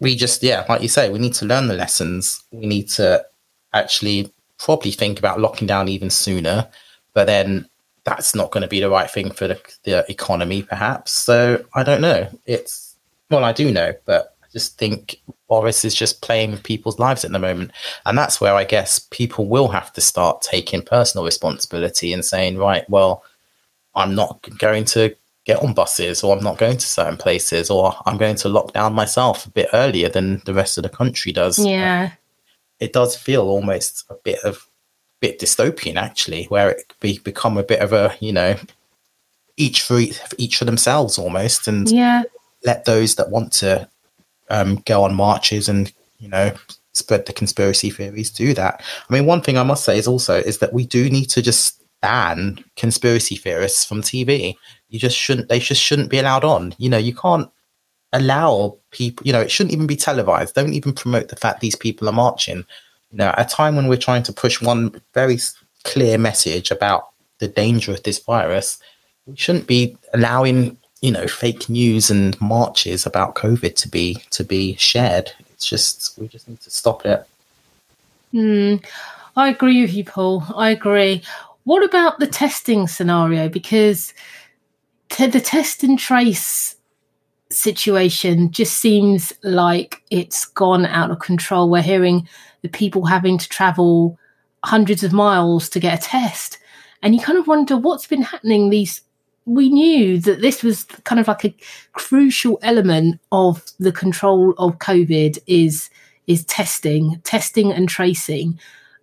[0.00, 2.42] we just, yeah, like you say, we need to learn the lessons.
[2.50, 3.24] We need to
[3.72, 6.68] actually probably think about locking down even sooner,
[7.12, 7.68] but then
[8.04, 11.12] that's not going to be the right thing for the, the economy, perhaps.
[11.12, 12.28] So I don't know.
[12.46, 12.96] It's,
[13.30, 17.32] well, I do know, but just think Boris is just playing with people's lives at
[17.32, 17.72] the moment.
[18.04, 22.58] And that's where I guess people will have to start taking personal responsibility and saying,
[22.58, 23.24] right, well,
[23.94, 27.94] I'm not going to get on buses or I'm not going to certain places or
[28.06, 31.32] I'm going to lock down myself a bit earlier than the rest of the country
[31.32, 31.58] does.
[31.58, 32.12] Yeah.
[32.78, 34.66] It does feel almost a bit of
[35.20, 38.56] bit dystopian actually, where it be become a bit of a, you know,
[39.56, 42.22] each for each, each for themselves almost and yeah.
[42.64, 43.88] let those that want to
[44.50, 46.52] um, go on marches and you know
[46.92, 48.82] spread the conspiracy theories do that.
[49.08, 51.42] I mean, one thing I must say is also is that we do need to
[51.42, 54.54] just ban conspiracy theorists from TV.
[54.88, 55.48] You just shouldn't.
[55.48, 56.74] They just shouldn't be allowed on.
[56.78, 57.48] You know, you can't
[58.12, 59.26] allow people.
[59.26, 60.54] You know, it shouldn't even be televised.
[60.54, 62.64] Don't even promote the fact these people are marching.
[63.10, 65.38] You know, at a time when we're trying to push one very
[65.84, 68.78] clear message about the danger of this virus,
[69.26, 74.44] we shouldn't be allowing you know fake news and marches about COVID to be to
[74.44, 75.32] be shared.
[75.52, 77.26] It's just we just need to stop it.
[78.34, 78.84] Mm,
[79.36, 80.44] I agree with you, Paul.
[80.54, 81.22] I agree.
[81.64, 83.48] What about the testing scenario?
[83.48, 84.14] Because
[85.08, 86.76] t- the test and trace
[87.50, 91.68] situation just seems like it's gone out of control.
[91.68, 92.28] We're hearing
[92.62, 94.18] the people having to travel
[94.64, 96.58] hundreds of miles to get a test.
[97.02, 99.00] And you kind of wonder what's been happening these
[99.46, 101.54] we knew that this was kind of like a
[101.92, 105.90] crucial element of the control of COVID is
[106.26, 108.58] is testing, testing and tracing.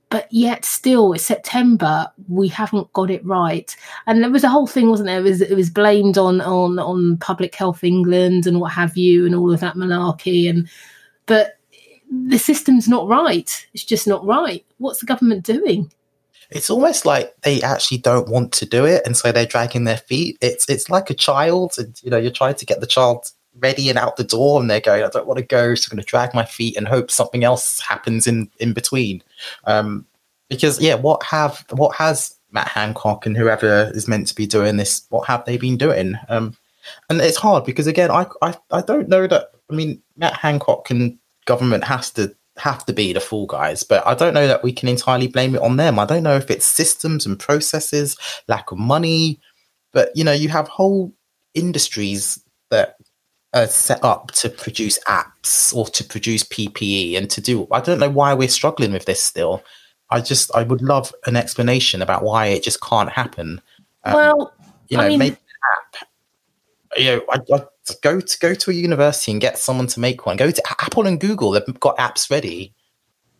[0.10, 3.76] but yet still it's September we haven't got it right.
[4.06, 5.20] And there was a whole thing wasn't there?
[5.20, 9.26] It was, it was blamed on on on public health England and what have you
[9.26, 10.70] and all of that malarkey and
[11.26, 11.58] but
[12.10, 13.68] the system's not right.
[13.74, 14.66] It's just not right.
[14.78, 15.92] What's the government doing
[16.50, 19.98] it's almost like they actually don't want to do it and so they're dragging their
[19.98, 20.38] feet.
[20.42, 23.90] It's it's like a child and you know you're trying to get the child ready
[23.90, 26.04] and out the door and they're going i don't want to go so i'm going
[26.04, 29.24] to drag my feet and hope something else happens in in between.
[29.66, 30.06] Um
[30.50, 34.78] because yeah what have what has matt hancock and whoever is meant to be doing
[34.78, 36.16] this what have they been doing?
[36.30, 36.56] Um
[37.10, 40.90] and it's hard because again i i, I don't know that i mean matt hancock
[40.90, 44.64] and government has to have to be the fall guys, but I don't know that
[44.64, 46.00] we can entirely blame it on them.
[46.00, 49.40] I don't know if it's systems and processes, lack of money,
[49.94, 51.14] but you know, you have whole
[51.54, 52.98] industries that
[53.54, 57.68] are set up to produce apps or to produce PPE and to do.
[57.72, 59.64] I don't know why we're struggling with this still.
[60.10, 63.62] I just I would love an explanation about why it just can't happen.
[64.04, 64.54] Um, well,
[64.90, 65.38] you know, I mean, make an
[65.78, 66.08] app.
[66.98, 67.66] You know, I, I
[68.02, 70.38] go to go to a university and get someone to make one.
[70.38, 72.74] Go to Apple and Google; they've got apps ready.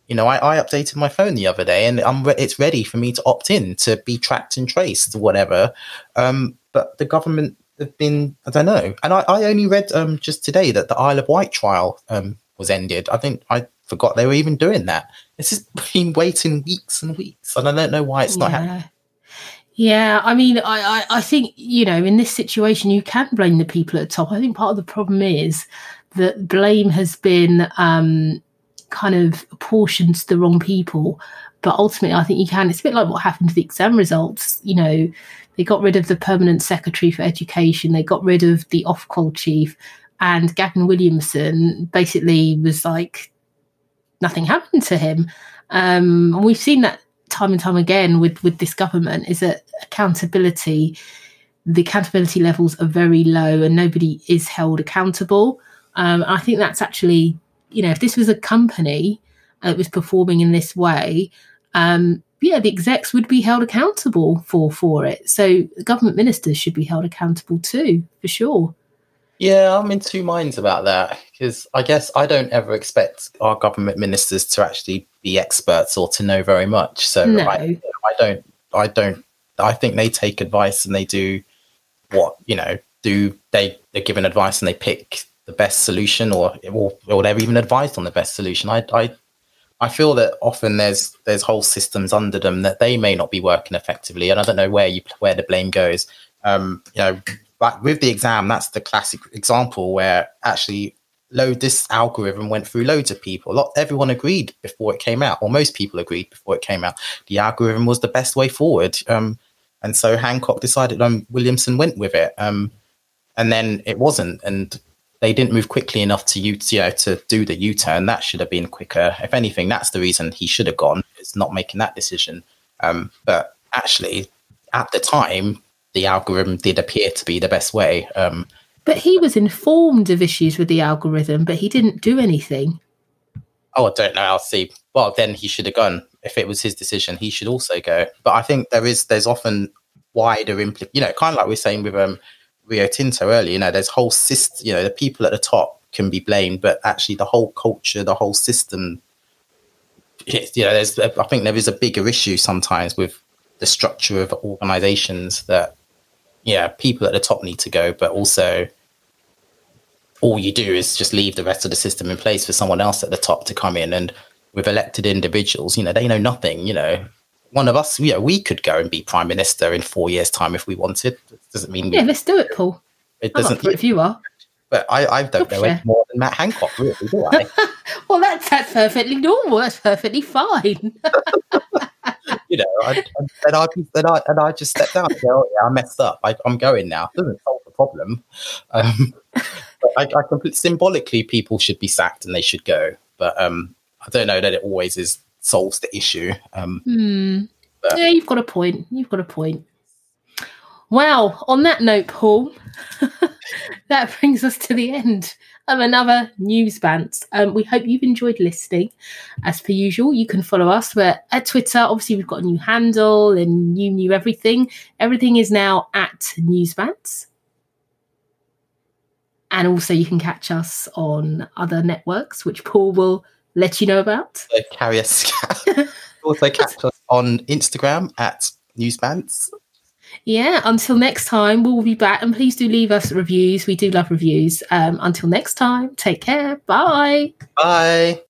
[0.06, 2.82] You know, I, I updated my phone the other day, and I'm re- it's ready
[2.82, 5.72] for me to opt in to be tracked and traced, or whatever.
[6.16, 8.94] Um, but the government have been, I don't know.
[9.02, 12.38] And I, I only read um, just today that the Isle of Wight trial um,
[12.56, 13.08] was ended.
[13.10, 15.10] I think I forgot they were even doing that.
[15.36, 18.84] This has been waiting weeks and weeks, and I don't know why it's not happening.
[19.78, 23.58] Yeah, I mean, I, I, I think, you know, in this situation, you can blame
[23.58, 24.32] the people at the top.
[24.32, 25.68] I think part of the problem is
[26.16, 28.42] that blame has been um,
[28.90, 31.20] kind of apportioned to the wrong people.
[31.62, 32.68] But ultimately, I think you can.
[32.68, 34.58] It's a bit like what happened to the exam results.
[34.64, 35.12] You know,
[35.56, 39.36] they got rid of the permanent secretary for education, they got rid of the Ofqual
[39.36, 39.76] chief,
[40.18, 43.30] and Gavin Williamson basically was like,
[44.20, 45.30] nothing happened to him.
[45.70, 47.00] Um, and we've seen that
[47.38, 50.96] time and time again with with this government is that accountability
[51.66, 55.60] the accountability levels are very low and nobody is held accountable.
[55.94, 57.36] Um, i think that's actually
[57.70, 59.20] you know if this was a company
[59.62, 61.30] that was performing in this way
[61.74, 65.28] um, yeah the execs would be held accountable for for it.
[65.28, 68.74] So government ministers should be held accountable too for sure.
[69.38, 73.56] Yeah, I'm in two minds about that because I guess I don't ever expect our
[73.56, 77.06] government ministers to actually be experts or to know very much.
[77.06, 77.48] So No.
[77.48, 79.24] I, I don't, I don't,
[79.58, 81.42] I think they take advice and they do
[82.10, 82.78] what you know.
[83.02, 83.78] Do they?
[83.92, 87.98] They're given advice and they pick the best solution, or or, or they're even advised
[87.98, 88.70] on the best solution.
[88.70, 89.14] I, I,
[89.80, 93.40] I feel that often there's there's whole systems under them that they may not be
[93.40, 96.06] working effectively, and I don't know where you where the blame goes.
[96.44, 97.20] Um, you know,
[97.58, 100.94] but with the exam, that's the classic example where actually
[101.30, 103.54] load this algorithm went through loads of people.
[103.54, 106.94] Lot everyone agreed before it came out, or most people agreed before it came out.
[107.26, 108.98] The algorithm was the best way forward.
[109.08, 109.38] Um,
[109.82, 112.34] and so Hancock decided um, Williamson went with it.
[112.38, 112.72] Um,
[113.36, 114.80] and then it wasn't, and
[115.20, 118.06] they didn't move quickly enough to you, know, to do the U-turn.
[118.06, 119.14] That should have been quicker.
[119.22, 121.02] If anything, that's the reason he should have gone.
[121.18, 122.42] It's not making that decision.
[122.80, 124.28] Um, but actually,
[124.72, 125.62] at the time,
[125.94, 128.06] the algorithm did appear to be the best way.
[128.16, 128.46] Um,
[128.88, 132.80] but he was informed of issues with the algorithm but he didn't do anything
[133.78, 134.22] oh, I don't know.
[134.22, 134.70] I'll see.
[134.94, 136.06] Well, then he should have gone.
[136.22, 138.06] If it was his decision, he should also go.
[138.24, 139.72] But I think there is there's often
[140.12, 142.18] wider impli You know, kind of like we are saying with um
[142.66, 143.52] Rio Tinto earlier.
[143.52, 144.66] You know, there's whole system.
[144.66, 148.04] You know, the people at the top can be blamed, but actually the whole culture,
[148.04, 149.00] the whole system.
[150.26, 150.98] You know, there's.
[150.98, 153.22] I think there is a bigger issue sometimes with
[153.60, 155.76] the structure of organisations that.
[156.44, 158.68] Yeah, people at the top need to go, but also
[160.20, 162.80] all you do is just leave the rest of the system in place for someone
[162.80, 163.92] else at the top to come in.
[163.92, 164.12] And
[164.58, 167.04] with elected individuals you know they know nothing you know.
[167.52, 170.30] One of us you know we could go and be prime minister in four years
[170.30, 171.14] time if we wanted.
[171.30, 172.82] It doesn't mean we, yeah let's do it paul.
[173.20, 174.20] It I'm doesn't if you are.
[174.70, 177.46] But i i don't know any more than matt hancock really do i?
[178.08, 179.58] Well that's that's perfectly normal.
[179.58, 180.94] That's perfectly fine.
[182.50, 185.28] You know I, I, then i then i and i just stepped down and go
[185.30, 186.18] oh, yeah i messed up.
[186.24, 187.10] I, i'm going now.
[187.14, 188.24] It doesn't solve the problem.
[188.70, 189.14] Um
[189.96, 193.74] I, I completely symbolically people should be sacked and they should go but um
[194.06, 196.82] i don't know that it always is solves the issue um.
[197.80, 198.86] But- Yeah, you've got a point.
[198.90, 199.64] You've got a point.
[200.90, 202.52] Well, on that note, Paul,
[203.88, 205.34] that brings us to the end
[205.68, 207.24] of another news bant.
[207.32, 208.90] Um, we hope you've enjoyed listening.
[209.44, 210.96] As per usual, you can follow us.
[210.96, 211.78] We're at Twitter.
[211.80, 214.70] Obviously, we've got a new handle and new new everything.
[214.98, 217.26] Everything is now at Newsbants.
[219.50, 223.24] And also, you can catch us on other networks, which Paul will
[223.54, 224.46] let you know about.
[224.72, 225.88] carrier scan
[226.24, 229.50] also catch us on Instagram at Newsbants.
[230.24, 232.22] Yeah, until next time, we'll be back.
[232.22, 233.66] And please do leave us reviews.
[233.66, 234.62] We do love reviews.
[234.70, 236.56] Um, until next time, take care.
[236.66, 237.34] Bye.
[237.56, 238.22] Bye.